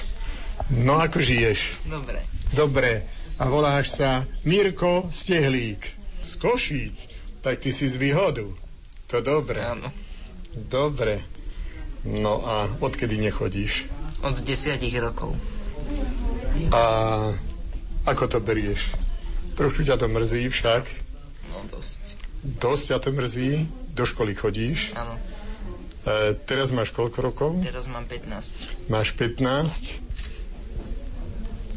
No, 0.70 1.02
ako 1.02 1.18
žiješ? 1.18 1.82
Dobre. 1.90 2.22
Dobre. 2.54 2.90
A 3.36 3.50
voláš 3.50 3.98
sa 3.98 4.22
Mirko 4.46 5.10
Stehlík 5.10 5.82
z 6.22 6.30
Košíc. 6.38 7.15
Tak 7.46 7.62
ty 7.62 7.70
si 7.70 7.86
z 7.86 7.94
výhodu. 7.94 8.42
To 9.06 9.22
dobre. 9.22 9.62
Áno. 9.62 9.94
Dobre. 10.66 11.22
No 12.02 12.42
a 12.42 12.66
odkedy 12.82 13.22
nechodíš? 13.22 13.86
Od 14.26 14.34
desiatich 14.42 14.98
rokov. 14.98 15.30
A 16.74 16.82
ako 18.02 18.24
to 18.26 18.38
berieš? 18.42 18.90
Trošku 19.54 19.86
ťa 19.86 19.94
to 19.94 20.10
mrzí 20.10 20.50
však? 20.50 20.90
No 21.54 21.62
dosť. 21.70 22.02
Dosť 22.42 22.82
ťa 22.90 22.98
to 22.98 23.10
mrzí? 23.14 23.50
Do 23.94 24.02
školy 24.02 24.34
chodíš? 24.34 24.90
Áno. 24.98 25.14
E, 26.02 26.34
teraz 26.50 26.74
máš 26.74 26.90
koľko 26.90 27.18
rokov? 27.22 27.50
Teraz 27.62 27.86
mám 27.86 28.10
15. 28.10 28.90
Máš 28.90 29.14
15? 29.14 29.94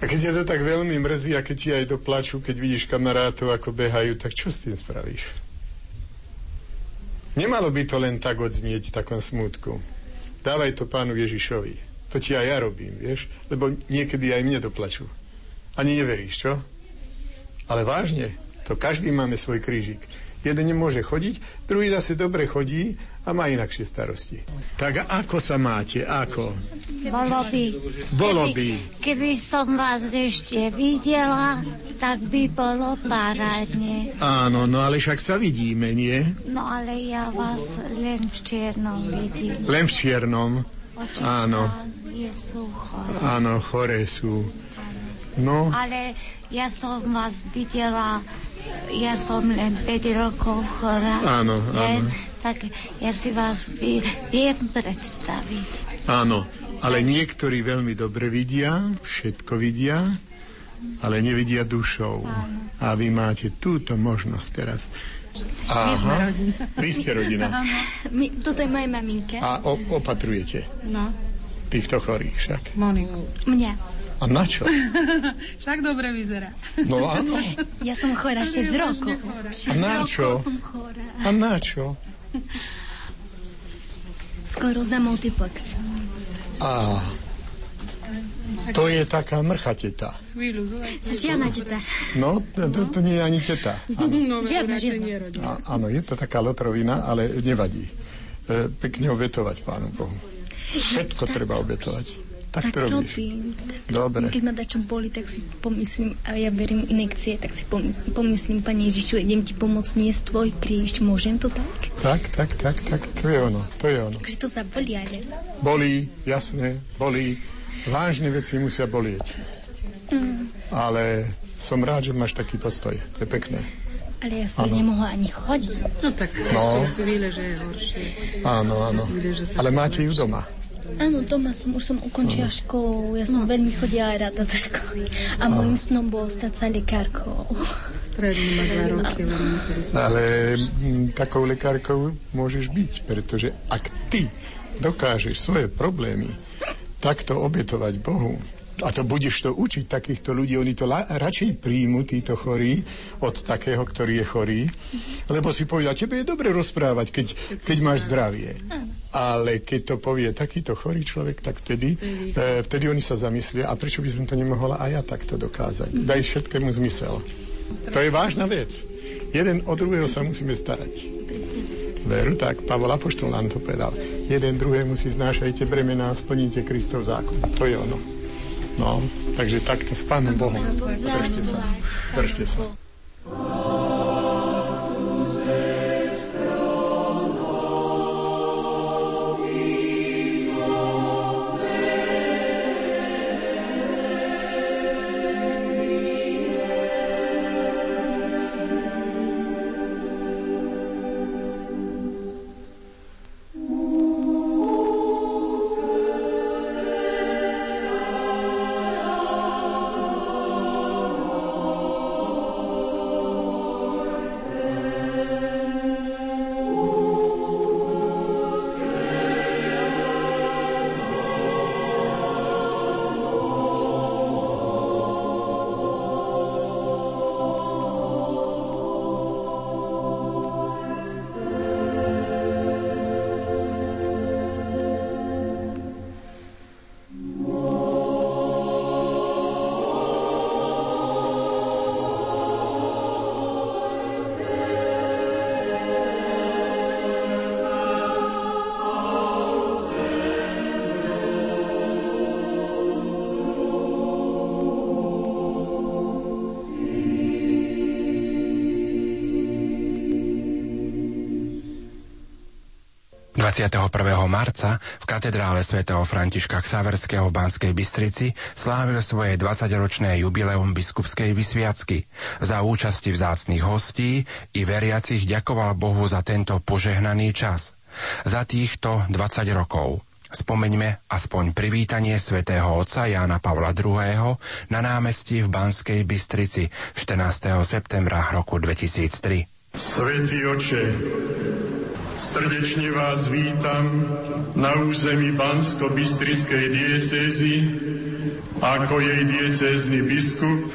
A 0.01 0.09
keď 0.09 0.17
ťa 0.17 0.31
to 0.33 0.43
tak 0.49 0.65
veľmi 0.65 0.97
mrzí 0.97 1.37
a 1.37 1.45
keď 1.45 1.57
ti 1.61 1.69
aj 1.77 1.85
doplačú, 1.93 2.41
keď 2.41 2.57
vidíš 2.57 2.89
kamarátov, 2.89 3.53
ako 3.53 3.69
behajú, 3.69 4.17
tak 4.17 4.33
čo 4.33 4.49
s 4.49 4.65
tým 4.65 4.73
spravíš? 4.73 5.48
Nemalo 7.39 7.71
by 7.71 7.87
to 7.87 7.95
len 8.03 8.19
tak 8.19 8.43
odznieť 8.43 8.91
v 8.91 8.95
takom 8.99 9.23
smutku. 9.23 9.79
Dávaj 10.43 10.75
to 10.75 10.83
pánu 10.83 11.15
Ježišovi. 11.15 11.71
To 12.11 12.19
ti 12.19 12.35
aj 12.35 12.45
ja 12.51 12.57
robím, 12.59 12.99
vieš? 12.99 13.31
Lebo 13.47 13.71
niekedy 13.87 14.35
aj 14.35 14.43
mne 14.43 14.59
doplačú. 14.59 15.07
Ani 15.79 15.95
neveríš, 15.95 16.43
čo? 16.43 16.59
Ale 17.71 17.87
vážne, 17.87 18.35
to 18.67 18.75
každý 18.75 19.15
máme 19.15 19.39
svoj 19.39 19.63
krížik. 19.63 20.03
Jeden 20.39 20.71
nemôže 20.71 21.03
chodiť, 21.03 21.67
druhý 21.67 21.91
zase 21.91 22.15
dobre 22.15 22.47
chodí 22.47 22.95
a 23.27 23.35
má 23.35 23.51
inakšie 23.51 23.83
starosti. 23.83 24.39
Tak 24.79 25.11
ako 25.11 25.35
sa 25.43 25.59
máte? 25.59 26.07
Ako? 26.07 26.55
Bolo 27.11 27.43
by. 27.43 27.63
Bolo 28.15 28.45
by. 28.55 28.69
Keby, 29.03 29.03
keby 29.03 29.31
som 29.35 29.75
vás 29.75 30.07
ešte 30.07 30.71
videla, 30.71 31.59
tak 31.99 32.23
by 32.23 32.47
bolo 32.55 32.95
parádne. 33.03 34.15
Áno, 34.23 34.63
no 34.63 34.79
ale 34.79 35.03
však 35.03 35.19
sa 35.19 35.35
vidíme, 35.35 35.91
nie? 35.91 36.23
No 36.47 36.63
ale 36.63 36.95
ja 37.03 37.27
vás 37.35 37.75
len 37.91 38.23
v 38.23 38.37
čiernom 38.39 39.11
vidím. 39.11 39.59
Len 39.67 39.85
v 39.87 39.91
čiernom? 39.91 40.51
Očička 40.95 41.47
Áno. 41.47 41.67
Je 42.11 42.31
sú 42.31 42.67
chore. 42.71 43.15
Áno, 43.23 43.59
chore 43.63 44.03
sú. 44.07 44.43
No. 45.39 45.71
Ale 45.71 46.15
ja 46.51 46.67
som 46.67 46.99
vás 47.15 47.45
videla, 47.55 48.19
ja 48.91 49.13
som 49.13 49.45
len 49.45 49.73
5 49.77 49.89
rokov 50.15 50.61
chora. 50.75 51.21
Áno, 51.21 51.59
len, 51.71 52.03
áno. 52.03 52.11
Tak 52.39 52.63
ja 52.97 53.11
si 53.11 53.29
vás 53.29 53.67
viem, 53.69 54.01
viem 54.29 54.55
predstaviť. 54.55 55.69
Áno, 56.07 56.47
ale 56.79 57.01
niektorí 57.01 57.59
veľmi 57.59 57.93
dobre 57.93 58.27
vidia, 58.27 58.79
všetko 58.95 59.53
vidia, 59.55 59.99
ale 60.99 61.19
nevidia 61.19 61.61
dušou. 61.61 62.23
Áno. 62.23 62.57
A 62.79 62.95
vy 62.95 63.11
máte 63.11 63.51
túto 63.53 63.93
možnosť 63.93 64.47
teraz. 64.49 64.87
My 65.67 65.93
sme 65.93 66.09
Aha, 66.09 66.25
rodina. 66.25 66.55
vy 66.73 66.89
ste 66.89 67.09
rodina. 67.11 67.47
My, 68.17 68.31
toto 68.39 68.59
je 68.59 68.67
moja 68.67 68.87
maminka. 68.87 69.37
A 69.37 69.61
o, 69.61 69.77
opatrujete 69.93 70.65
No, 70.85 71.11
týchto 71.67 71.99
chorých 71.99 72.33
však. 72.33 72.61
Moniku. 72.73 73.27
Mňa. 73.45 73.98
A 74.19 74.27
na 74.27 74.43
čo? 74.43 74.67
Však 75.63 75.79
dobre 75.79 76.11
vyzerá. 76.11 76.51
No 76.83 77.07
áno. 77.07 77.39
Ja 77.83 77.95
som 77.95 78.11
chora 78.15 78.43
6 78.43 78.75
rokov. 78.75 79.15
A 79.71 79.73
na 79.79 80.03
čo? 80.03 80.35
A 81.23 81.29
na 81.31 81.55
čo? 81.57 81.95
skleróza 84.49 84.97
multiplex. 84.99 85.77
A 86.59 86.97
to 88.73 88.89
je 88.89 89.05
taká 89.05 89.45
mrchateta. 89.45 90.17
Žiadna 91.05 91.47
teta. 91.53 91.77
No, 92.17 92.41
to, 92.57 92.89
to 92.89 92.99
nie 93.05 93.21
je 93.21 93.23
ani 93.23 93.39
teta. 93.39 93.77
Áno. 93.93 94.09
No, 94.09 94.35
žiadna, 94.41 94.81
žiadna. 94.81 95.61
Áno, 95.69 95.85
je 95.93 96.01
to 96.01 96.17
taká 96.17 96.41
lotrovina, 96.41 97.05
ale 97.05 97.29
nevadí. 97.45 97.85
E, 97.85 98.67
pekne 98.81 99.13
obetovať 99.13 99.61
Pánu 99.61 99.93
Bohu. 99.93 100.17
Všetko 100.73 101.29
treba 101.29 101.61
obetovať. 101.61 102.28
Tak, 102.49 102.63
tak 102.63 102.73
to 102.73 102.79
robíš. 102.81 103.13
robím. 103.13 103.53
Tak, 103.53 103.81
Dobre. 103.87 104.25
Keď 104.27 104.41
ma 104.41 104.51
dačo 104.51 104.79
boli, 104.79 105.07
tak 105.07 105.25
si 105.25 105.39
pomyslím, 105.55 106.17
a 106.23 106.33
ja 106.33 106.49
beriem 106.49 106.81
inekcie, 106.83 107.37
tak 107.37 107.51
si 107.51 107.61
pomyslím, 107.63 108.09
pomyslím 108.09 108.59
Pane 108.59 108.83
Ježišu, 108.83 109.17
idem 109.17 109.41
ti 109.41 109.53
pomôcť 109.53 109.93
niesť 109.95 110.21
tvoj 110.27 110.49
kríž. 110.55 110.97
Môžem 110.99 111.37
to 111.37 111.47
tak? 111.47 111.69
Tak, 111.99 112.21
tak, 112.31 112.49
tak, 112.55 112.77
tak, 112.81 113.01
to 113.15 113.25
je 113.25 113.37
ono, 113.39 113.61
to 113.77 113.85
je 113.85 113.97
ono. 113.99 114.17
Takže 114.17 114.37
to 114.39 114.47
zabolí, 114.47 114.93
ale... 114.93 115.21
Bolí, 115.59 115.95
jasné, 116.23 116.81
bolí. 116.95 117.37
Vážne 117.85 118.27
veci 118.27 118.57
musia 118.57 118.83
bolieť. 118.83 119.37
Mm, 120.09 120.49
Ale 120.69 121.29
som 121.55 121.77
rád, 121.79 122.03
že 122.03 122.13
máš 122.13 122.33
taký 122.33 122.57
postoj. 122.57 122.97
To 123.13 123.19
je 123.19 123.29
pekné. 123.29 123.61
ale 124.19 124.41
ja 124.41 124.49
som 124.49 124.65
Áno. 124.65 124.75
nemohla 124.75 125.13
ani 125.13 125.29
chodiť. 125.29 125.79
No 126.01 126.09
tak 126.11 126.33
No. 126.51 126.83
chvíle, 126.91 127.29
že 127.29 127.43
je 127.45 127.55
horšie. 127.55 128.01
Áno, 128.41 128.83
áno. 128.83 129.05
Ale 129.55 129.69
máte 129.69 130.01
ju 130.01 130.11
doma. 130.11 130.43
Áno, 130.97 131.21
doma 131.21 131.53
som, 131.53 131.77
už 131.77 131.93
som 131.93 131.97
ukončila 132.01 132.49
školu, 132.49 133.13
ja 133.19 133.29
som 133.29 133.45
veľmi 133.45 133.69
chodila 133.77 134.17
rada 134.17 134.41
do 134.41 134.57
školy. 134.57 135.05
A 135.37 135.45
môjim 135.45 135.77
snom 135.77 136.09
bolo 136.09 136.25
stať 136.25 136.53
sa 136.57 136.65
lekárkou. 136.67 137.45
Strednú 137.93 138.47
má 138.57 138.63
dva 138.65 138.85
roky, 138.97 139.21
len. 139.29 139.43
Ale 139.93 140.23
mm, 140.57 141.05
takou 141.13 141.45
lekárkou 141.45 142.17
môžeš 142.33 142.73
byť, 142.73 142.91
pretože 143.05 143.53
ak 143.69 143.85
ty 144.09 144.25
dokážeš 144.79 145.35
svoje 145.37 145.67
problémy 145.69 146.31
takto 146.99 147.39
obetovať 147.39 147.93
Bohu, 148.01 148.39
a 148.83 148.89
to 148.91 149.03
budeš 149.03 149.45
to 149.45 149.51
učiť 149.55 149.85
takýchto 149.87 150.31
ľudí, 150.31 150.55
oni 150.55 150.73
to 150.75 150.87
la, 150.87 151.05
radšej 151.05 151.59
príjmu, 151.59 152.07
títo 152.07 152.35
chorí, 152.35 152.79
od 153.19 153.35
takého, 153.43 153.81
ktorý 153.83 154.23
je 154.23 154.25
chorý, 154.25 154.61
lebo 155.27 155.51
si 155.51 155.67
povedia, 155.67 155.95
tebe 155.95 156.21
je 156.21 156.29
dobre 156.29 156.51
rozprávať, 156.51 157.07
keď, 157.11 157.27
keď 157.59 157.77
máš 157.83 158.07
zdravie. 158.07 158.55
Ale 159.09 159.65
keď 159.65 159.81
to 159.83 159.95
povie 159.97 160.29
takýto 160.31 160.77
chorý 160.77 161.01
človek, 161.01 161.41
tak 161.41 161.57
vtedy, 161.57 161.97
e, 162.33 162.61
vtedy 162.61 162.85
oni 162.85 163.01
sa 163.01 163.17
zamyslia, 163.17 163.65
a 163.65 163.73
prečo 163.73 164.05
by 164.05 164.09
som 164.13 164.25
to 164.29 164.37
nemohla 164.37 164.77
aj 164.77 164.89
ja 164.93 165.01
takto 165.01 165.35
dokázať? 165.35 165.89
Daj 166.05 166.21
všetkému 166.29 166.69
zmysel. 166.77 167.17
To 167.89 167.99
je 168.01 168.09
vážna 168.13 168.45
vec. 168.45 168.85
Jeden 169.29 169.61
od 169.65 169.77
druhého 169.77 170.09
sa 170.09 170.25
musíme 170.25 170.57
starať. 170.57 171.05
Veru, 172.09 172.33
tak 172.33 172.65
Pavol 172.65 172.89
Apoštol 172.89 173.29
nám 173.29 173.53
to 173.53 173.61
povedal. 173.61 173.93
Jeden 174.25 174.57
druhému 174.57 174.97
si 174.97 175.13
znášajte 175.13 175.69
bremena 175.69 176.09
a 176.09 176.17
splníte 176.17 176.65
Kristov 176.65 177.05
zákon. 177.05 177.37
To 177.57 177.69
je 177.69 177.77
ono. 177.77 178.18
No, 178.79 179.03
takže 179.35 179.59
takto 179.59 179.91
s 179.91 180.07
Pánom 180.07 180.39
Bohom. 180.39 180.63
Držte 180.79 181.43
sa. 181.43 181.59
Držte 182.15 182.47
sa.– 182.47 182.63
21. 263.49 263.89
marca 264.29 264.77
v 264.77 265.05
katedrále 265.09 265.65
svätého 265.65 266.05
Františka 266.05 266.61
Ksaverského 266.61 267.33
v 267.33 267.33
Banskej 267.33 267.73
Bystrici 267.73 268.29
slávil 268.53 269.01
svoje 269.01 269.41
20-ročné 269.41 270.21
jubileum 270.21 270.69
biskupskej 270.69 271.33
vysviacky. 271.33 272.05
Za 272.45 272.61
účasti 272.61 273.09
vzácných 273.09 273.65
hostí 273.65 274.21
i 274.53 274.61
veriacich 274.69 275.25
ďakoval 275.25 275.73
Bohu 275.73 276.05
za 276.05 276.21
tento 276.21 276.61
požehnaný 276.61 277.33
čas. 277.33 277.73
Za 278.21 278.45
týchto 278.45 279.09
20 279.09 279.49
rokov. 279.57 280.05
Spomeňme 280.29 281.09
aspoň 281.09 281.57
privítanie 281.57 282.21
svätého 282.21 282.69
otca 282.69 283.09
Jána 283.09 283.41
Pavla 283.41 283.73
II. 283.73 284.37
na 284.69 284.79
námestí 284.85 285.41
v 285.41 285.49
Banskej 285.49 286.05
Bystrici 286.05 286.69
14. 286.93 287.65
septembra 287.65 288.29
roku 288.29 288.61
2003. 288.61 289.73
Svetý 289.73 290.45
oče, 290.49 290.81
srdečne 292.19 292.91
vás 292.91 293.31
vítam 293.31 294.03
na 294.51 294.75
území 294.83 295.31
Bansko-Bystrickej 295.39 296.65
diecézy 296.67 297.55
ako 298.59 298.99
jej 298.99 299.23
diecézny 299.23 300.03
biskup 300.03 300.67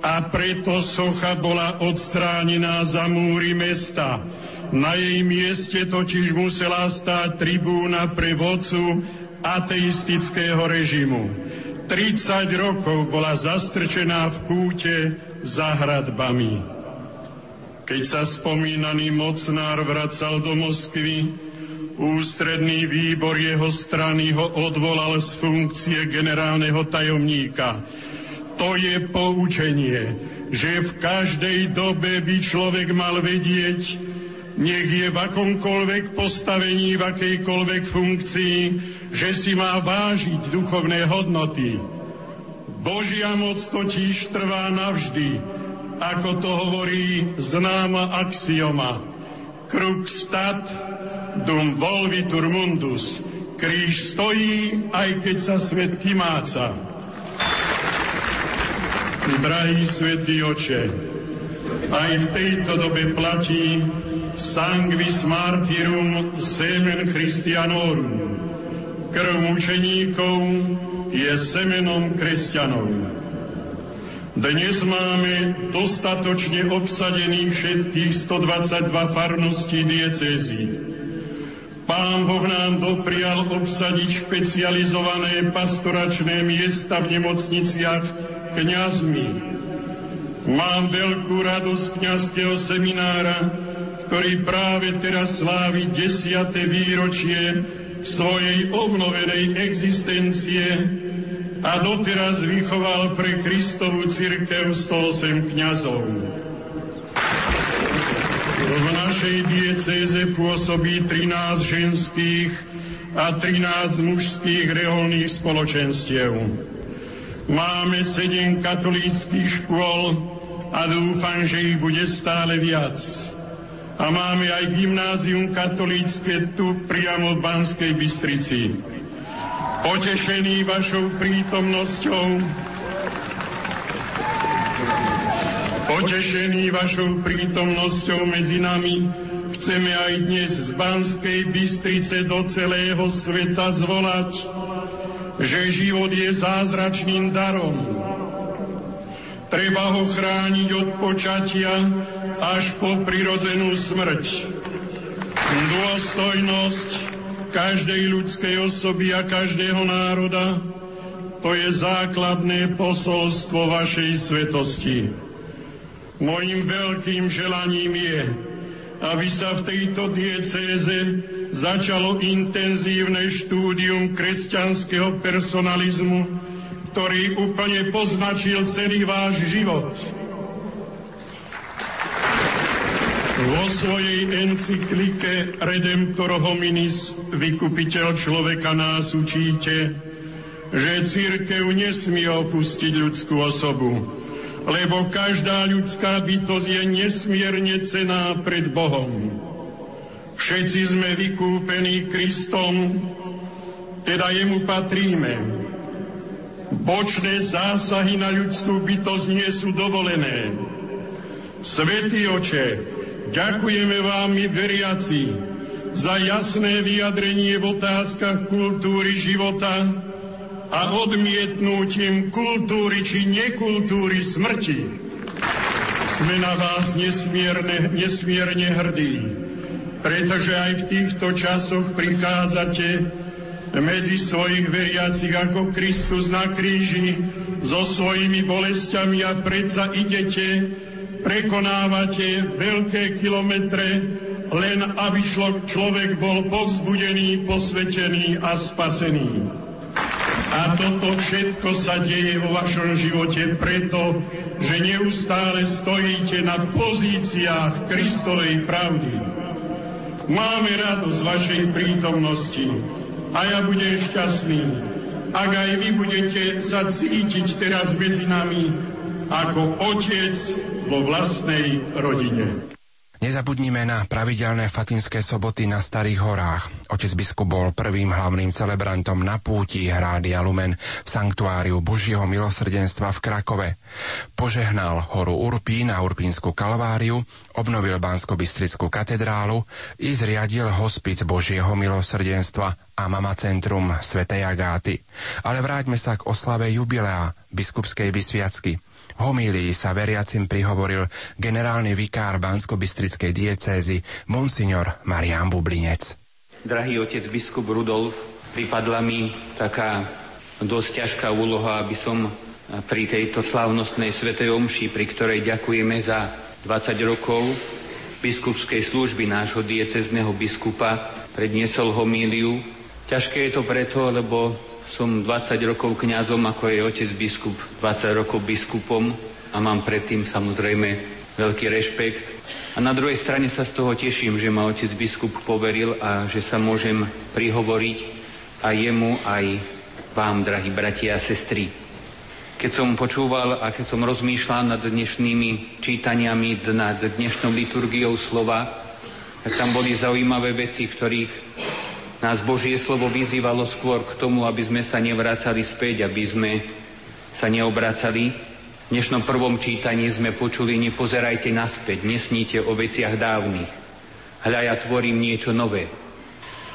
a 0.01 0.16
preto 0.32 0.80
socha 0.80 1.36
bola 1.36 1.84
odstránená 1.84 2.88
za 2.88 3.12
múry 3.12 3.51
mesta. 3.51 4.24
Na 4.72 4.95
jej 4.95 5.20
mieste 5.28 5.84
totiž 5.84 6.32
musela 6.32 6.88
stáť 6.88 7.36
tribúna 7.36 8.07
pre 8.16 8.39
vodcu 8.39 9.03
ateistického 9.43 10.64
režimu. 10.64 11.51
30 11.92 12.48
rokov 12.56 13.12
bola 13.12 13.36
zastrčená 13.36 14.32
v 14.32 14.38
kúte 14.48 14.96
za 15.44 15.76
hradbami. 15.76 16.64
Keď 17.84 18.02
sa 18.08 18.24
spomínaný 18.24 19.12
mocnár 19.12 19.84
vracal 19.84 20.39
do 20.39 20.56
Moskvy, 20.56 21.36
ústredný 22.00 22.88
výbor 22.88 23.36
jeho 23.36 23.68
strany 23.68 24.32
ho 24.32 24.56
odvolal 24.56 25.20
z 25.20 25.36
funkcie 25.36 26.08
generálneho 26.08 26.88
tajomníka. 26.88 27.84
To 28.56 28.80
je 28.80 28.96
poučenie, 29.12 30.16
že 30.48 30.88
v 30.88 30.92
každej 30.96 31.76
dobe 31.76 32.24
by 32.24 32.36
človek 32.39 32.96
mal 32.96 33.20
vedieť, 33.20 34.00
nech 34.56 34.88
je 34.88 35.12
v 35.12 35.18
akomkoľvek 35.28 36.16
postavení, 36.16 36.96
v 36.96 37.04
akejkoľvek 37.04 37.84
funkcii, 37.84 38.60
že 39.12 39.36
si 39.36 39.51
má 39.53 39.80
vážiť 39.84 40.49
duchovné 40.49 41.03
hodnoty. 41.07 41.78
Božia 42.82 43.36
moc 43.38 43.59
totiž 43.59 44.32
trvá 44.34 44.72
navždy, 44.74 45.38
ako 46.01 46.30
to 46.41 46.49
hovorí 46.49 47.38
známa 47.38 48.26
axioma. 48.26 48.97
Kruk 49.70 50.09
stat, 50.09 50.66
dum 51.45 51.78
volvitur 51.78 52.49
mundus. 52.49 53.22
Kríž 53.62 54.18
stojí, 54.18 54.89
aj 54.89 55.22
keď 55.22 55.38
sa 55.38 55.55
svet 55.62 56.01
kymáca. 56.01 56.74
Drahý 59.32 59.86
svätý 59.86 60.41
oče, 60.41 60.89
aj 61.93 62.12
v 62.18 62.26
tejto 62.34 62.74
dobe 62.82 63.14
platí 63.14 63.86
sanguis 64.34 65.22
martyrum 65.30 66.41
semen 66.41 67.05
Christianorum. 67.05 68.41
Krv 69.12 69.43
mučeníkov 69.43 70.39
je 71.12 71.36
semenom 71.36 72.16
kresťanov. 72.16 72.88
Dnes 74.39 74.80
máme 74.88 75.68
dostatočne 75.76 76.72
obsadených 76.72 77.51
všetkých 77.51 78.12
122 78.16 78.88
farností 79.12 79.84
diecézy. 79.84 80.64
Pán 81.84 82.24
Boh 82.24 82.47
nám 82.47 82.80
doprial 82.80 83.51
obsadiť 83.51 84.24
špecializované 84.24 85.51
pastoračné 85.51 86.47
miesta 86.47 87.03
v 87.03 87.20
nemocniciach 87.20 88.05
kňazmi. 88.55 89.28
Mám 90.55 90.88
veľkú 90.88 91.36
radosť 91.36 91.99
kňazského 91.99 92.55
seminára, 92.55 93.36
ktorý 94.07 94.39
práve 94.47 94.95
teraz 95.03 95.43
slávi 95.43 95.91
desiate 95.91 96.64
výročie 96.64 97.59
svojej 98.02 98.74
obnovenej 98.74 99.58
existencie 99.62 100.66
a 101.62 101.78
doteraz 101.86 102.41
vychoval 102.41 103.14
pre 103.14 103.38
Kristovú 103.41 104.10
církev 104.10 104.74
108 104.74 105.54
kňazov. 105.54 106.02
V 108.72 108.88
našej 109.06 109.38
diecéze 109.52 110.22
pôsobí 110.34 111.06
13 111.06 111.62
ženských 111.62 112.52
a 113.14 113.36
13 113.38 113.99
mužských 114.02 114.72
reholných 114.72 115.28
spoločenstiev. 115.28 116.32
Máme 117.52 117.99
7 118.02 118.64
katolíckých 118.64 119.47
škôl 119.62 120.16
a 120.72 120.88
dúfam, 120.88 121.43
že 121.43 121.76
ich 121.76 121.78
bude 121.84 122.08
stále 122.08 122.56
viac. 122.64 122.95
A 124.02 124.10
máme 124.10 124.49
aj 124.49 124.74
gymnázium 124.74 125.54
katolícke 125.54 126.58
tu 126.58 126.74
priamo 126.89 127.38
v 127.38 127.45
Banskej 127.45 127.93
Bystrici. 127.93 128.74
Potešený 129.86 130.66
vašou 130.66 131.22
prítomnosťou, 131.22 132.41
potešený 135.86 136.74
vašou 136.74 137.22
prítomnosťou 137.22 138.26
medzi 138.26 138.58
nami, 138.58 139.06
chceme 139.54 139.93
aj 139.93 140.14
dnes 140.26 140.49
z 140.49 140.70
Banskej 140.74 141.54
Bystrice 141.54 142.26
do 142.26 142.41
celého 142.49 143.06
sveta 143.14 143.70
zvolať, 143.70 144.49
že 145.38 145.70
život 145.70 146.10
je 146.10 146.34
zázračným 146.34 147.30
darom. 147.30 147.78
Treba 149.54 149.93
ho 149.93 150.10
chrániť 150.10 150.70
od 150.74 150.89
počatia 150.97 151.70
až 152.42 152.74
po 152.82 152.98
prirodzenú 153.06 153.78
smrť. 153.78 154.50
Dôstojnosť, 155.70 156.89
každej 157.54 158.02
ľudskej 158.10 158.66
osoby 158.66 159.14
a 159.14 159.22
každého 159.22 159.86
národa. 159.86 160.58
To 161.46 161.54
je 161.54 161.70
základné 161.70 162.74
posolstvo 162.82 163.70
vašej 163.70 164.12
svetosti. 164.18 165.14
Mojím 166.22 166.66
veľkým 166.66 167.30
želaním 167.30 167.94
je, 167.98 168.22
aby 169.02 169.28
sa 169.30 169.58
v 169.58 169.66
tejto 169.66 170.14
diecéze 170.14 170.98
začalo 171.52 172.22
intenzívne 172.22 173.26
štúdium 173.30 174.14
kresťanského 174.14 175.18
personalizmu, 175.20 176.30
ktorý 176.94 177.42
úplne 177.42 177.89
poznačil 177.89 178.64
celý 178.70 179.02
váš 179.02 179.42
život 179.50 180.20
Vo 183.42 183.66
svojej 183.74 184.30
encyklike 184.46 185.58
Redemptor 185.58 186.30
hominis, 186.38 187.18
vykupiteľ 187.34 188.14
človeka 188.14 188.78
nás 188.78 189.18
učíte, 189.18 189.98
že 190.70 190.94
církev 191.10 191.74
nesmie 191.74 192.30
opustiť 192.30 192.94
ľudskú 193.02 193.42
osobu, 193.42 194.06
lebo 194.70 195.10
každá 195.10 195.66
ľudská 195.74 196.22
bytosť 196.22 196.68
je 196.70 196.84
nesmierne 196.86 197.82
cená 197.82 198.38
pred 198.46 198.70
Bohom. 198.70 199.10
Všetci 200.38 200.82
sme 200.94 201.10
vykúpení 201.18 202.14
Kristom, 202.14 203.02
teda 204.06 204.30
jemu 204.38 204.70
patríme. 204.70 205.34
Bočné 206.86 207.42
zásahy 207.42 208.22
na 208.22 208.30
ľudskú 208.30 208.86
bytosť 208.86 209.26
nie 209.34 209.50
sú 209.50 209.74
dovolené. 209.74 210.54
Svetý 211.66 212.26
oče, 212.32 213.01
Ďakujeme 213.32 213.97
vám, 214.03 214.36
my 214.36 214.45
veriaci, 214.51 215.32
za 215.95 216.19
jasné 216.19 216.84
vyjadrenie 216.84 217.55
v 217.63 217.79
otázkach 217.79 218.51
kultúry 218.51 219.15
života 219.15 219.88
a 220.67 220.82
odmietnutím 220.99 222.27
kultúry 222.27 222.99
či 223.07 223.32
nekultúry 223.32 224.19
smrti. 224.19 224.84
Sme 226.11 226.36
na 226.43 226.59
vás 226.59 226.99
nesmierne, 226.99 227.95
nesmierne 227.95 228.67
hrdí, 228.67 229.15
pretože 230.03 230.51
aj 230.51 230.71
v 230.84 230.88
týchto 230.91 231.32
časoch 231.32 231.88
prichádzate 231.95 233.07
medzi 233.79 234.19
svojich 234.19 234.67
veriacich 234.67 235.32
ako 235.32 235.71
Kristus 235.71 236.27
na 236.27 236.51
kríži 236.51 237.15
so 237.63 237.88
svojimi 237.88 238.43
bolestiami 238.43 239.23
a 239.23 239.39
predsa 239.39 239.88
idete 239.95 240.67
prekonávate 241.22 242.57
veľké 242.57 243.22
kilometre, 243.22 243.88
len 244.51 244.80
aby 244.84 245.22
človek 245.63 246.19
bol 246.19 246.43
povzbudený, 246.51 247.47
posvetený 247.47 248.43
a 248.43 248.59
spasený. 248.59 249.47
A 250.51 250.76
toto 250.76 251.15
všetko 251.15 251.72
sa 251.72 252.03
deje 252.03 252.36
vo 252.43 252.51
vašom 252.51 252.99
živote 252.99 253.55
preto, 253.55 254.19
že 254.59 254.84
neustále 254.84 255.63
stojíte 255.63 256.43
na 256.43 256.59
pozíciách 256.76 257.88
Kristovej 257.88 258.67
pravdy. 258.67 259.15
máme 260.28 260.72
radosť 260.76 261.19
vašej 261.24 261.61
prítomnosti 261.72 262.67
a 263.32 263.39
ja 263.47 263.59
budem 263.63 263.95
šťastný, 263.95 264.61
ak 265.32 265.51
aj 265.55 265.72
vy 265.80 265.89
budete 265.95 266.43
sa 266.59 266.88
cítiť 266.88 267.47
teraz 267.55 267.95
medzi 267.95 268.28
nami 268.28 268.76
ako 269.32 269.80
otec 269.95 270.36
vo 270.92 271.08
vlastnej 271.08 271.80
rodine. 271.96 272.68
Nezabudnime 273.22 273.86
na 273.86 274.04
pravidelné 274.10 274.68
fatimské 274.68 275.24
soboty 275.24 275.70
na 275.70 275.78
Starých 275.78 276.20
horách. 276.20 276.64
Otec 276.89 277.16
biskup 277.16 277.48
bol 277.48 277.70
prvým 277.72 278.12
hlavným 278.12 278.52
celebrantom 278.52 279.22
na 279.24 279.38
púti 279.38 279.88
Hrádia 279.88 280.42
Lumen 280.44 280.76
v 280.76 281.08
sanktuáriu 281.08 281.80
Božieho 281.80 282.26
milosrdenstva 282.28 283.14
v 283.14 283.20
Krakove. 283.24 283.70
Požehnal 284.36 285.06
horu 285.16 285.38
Urpín 285.38 285.94
a 285.94 286.02
Urpínsku 286.02 286.52
kalváriu, 286.52 287.24
obnovil 287.56 288.02
bansko 288.02 288.36
bystrickú 288.36 288.92
katedrálu 288.92 289.64
i 290.02 290.12
zriadil 290.12 290.68
hospic 290.76 291.24
Božieho 291.24 291.72
milosrdenstva 291.72 293.00
a 293.00 293.04
Mama 293.06 293.32
Centrum 293.38 293.96
Svetej 294.02 294.44
Agáty. 294.44 294.98
Ale 295.46 295.64
vráťme 295.64 295.96
sa 295.96 296.18
k 296.18 296.28
oslave 296.28 296.68
jubilea 296.74 297.32
biskupskej 297.54 298.12
vysviacky– 298.12 298.76
homílii 299.20 299.76
sa 299.76 299.91
veriacim 299.91 300.47
prihovoril 300.47 301.03
generálny 301.36 301.91
vikár 301.97 302.39
Bansko-Bystrickej 302.39 303.36
diecézy 303.36 303.99
Monsignor 304.32 305.03
Marian 305.09 305.51
Bublinec. 305.51 306.16
Drahý 306.62 307.01
otec 307.01 307.26
biskup 307.28 307.66
Rudolf, 307.68 308.14
pripadla 308.53 309.01
mi 309.01 309.34
taká 309.57 310.05
dosť 310.62 310.89
ťažká 311.03 311.28
úloha, 311.34 311.82
aby 311.82 311.97
som 311.97 312.30
pri 312.88 313.03
tejto 313.09 313.43
slávnostnej 313.43 314.14
svetej 314.16 314.53
omši, 314.53 314.93
pri 314.93 315.05
ktorej 315.09 315.39
ďakujeme 315.43 315.97
za 315.99 316.32
20 316.64 316.95
rokov 317.03 317.41
biskupskej 318.22 318.86
služby 318.86 319.26
nášho 319.26 319.66
diecezneho 319.66 320.30
biskupa, 320.32 321.09
predniesol 321.34 321.89
homíliu. 321.89 322.62
Ťažké 323.09 323.49
je 323.49 323.51
to 323.57 323.66
preto, 323.66 324.14
lebo 324.14 324.53
som 324.92 325.24
20 325.24 325.56
rokov 325.72 326.04
kňazom, 326.04 326.44
ako 326.52 326.68
je 326.68 326.84
otec 326.84 327.10
biskup, 327.16 327.56
20 327.80 328.12
rokov 328.12 328.44
biskupom 328.44 329.08
a 329.56 329.58
mám 329.64 329.88
predtým 329.88 330.28
samozrejme 330.28 331.00
veľký 331.39 331.72
rešpekt. 331.72 332.28
A 332.76 332.84
na 332.84 332.92
druhej 332.92 333.16
strane 333.16 333.48
sa 333.48 333.64
z 333.64 333.72
toho 333.72 333.96
teším, 333.96 334.36
že 334.36 334.52
ma 334.52 334.68
otec 334.68 334.92
biskup 335.00 335.32
poveril 335.48 335.96
a 336.04 336.28
že 336.28 336.44
sa 336.44 336.60
môžem 336.60 337.08
prihovoriť 337.32 337.98
aj 338.68 338.76
jemu, 338.76 339.16
aj 339.24 339.46
vám, 340.12 340.44
drahí 340.44 340.68
bratia 340.76 341.16
a 341.16 341.24
sestry. 341.24 341.72
Keď 342.60 342.72
som 342.76 343.00
počúval 343.00 343.64
a 343.64 343.72
keď 343.72 343.96
som 343.96 344.04
rozmýšľal 344.04 344.76
nad 344.76 344.84
dnešnými 344.84 345.80
čítaniami, 345.80 346.68
nad 346.76 347.00
dnešnou 347.00 347.56
liturgiou 347.56 348.20
slova, 348.20 348.68
tak 349.42 349.56
tam 349.56 349.72
boli 349.72 349.96
zaujímavé 349.96 350.52
veci, 350.52 350.86
ktorých 350.86 351.32
nás 352.22 352.45
Božie 352.45 352.78
slovo 352.78 353.09
vyzývalo 353.09 353.65
skôr 353.65 354.05
k 354.05 354.13
tomu, 354.13 354.45
aby 354.45 354.61
sme 354.61 354.86
sa 354.86 355.01
nevracali 355.01 355.65
späť, 355.65 356.05
aby 356.05 356.24
sme 356.24 356.51
sa 357.34 357.49
neobracali. 357.49 358.30
V 358.30 358.89
dnešnom 358.93 359.26
prvom 359.26 359.57
čítaní 359.57 360.05
sme 360.13 360.30
počuli, 360.30 360.78
nepozerajte 360.78 361.49
naspäť, 361.49 362.05
nesníte 362.05 362.61
o 362.61 362.78
veciach 362.78 363.17
dávnych. 363.17 363.72
Hľa 364.45 364.61
ja 364.69 364.76
tvorím 364.78 365.17
niečo 365.17 365.49
nové. 365.49 365.89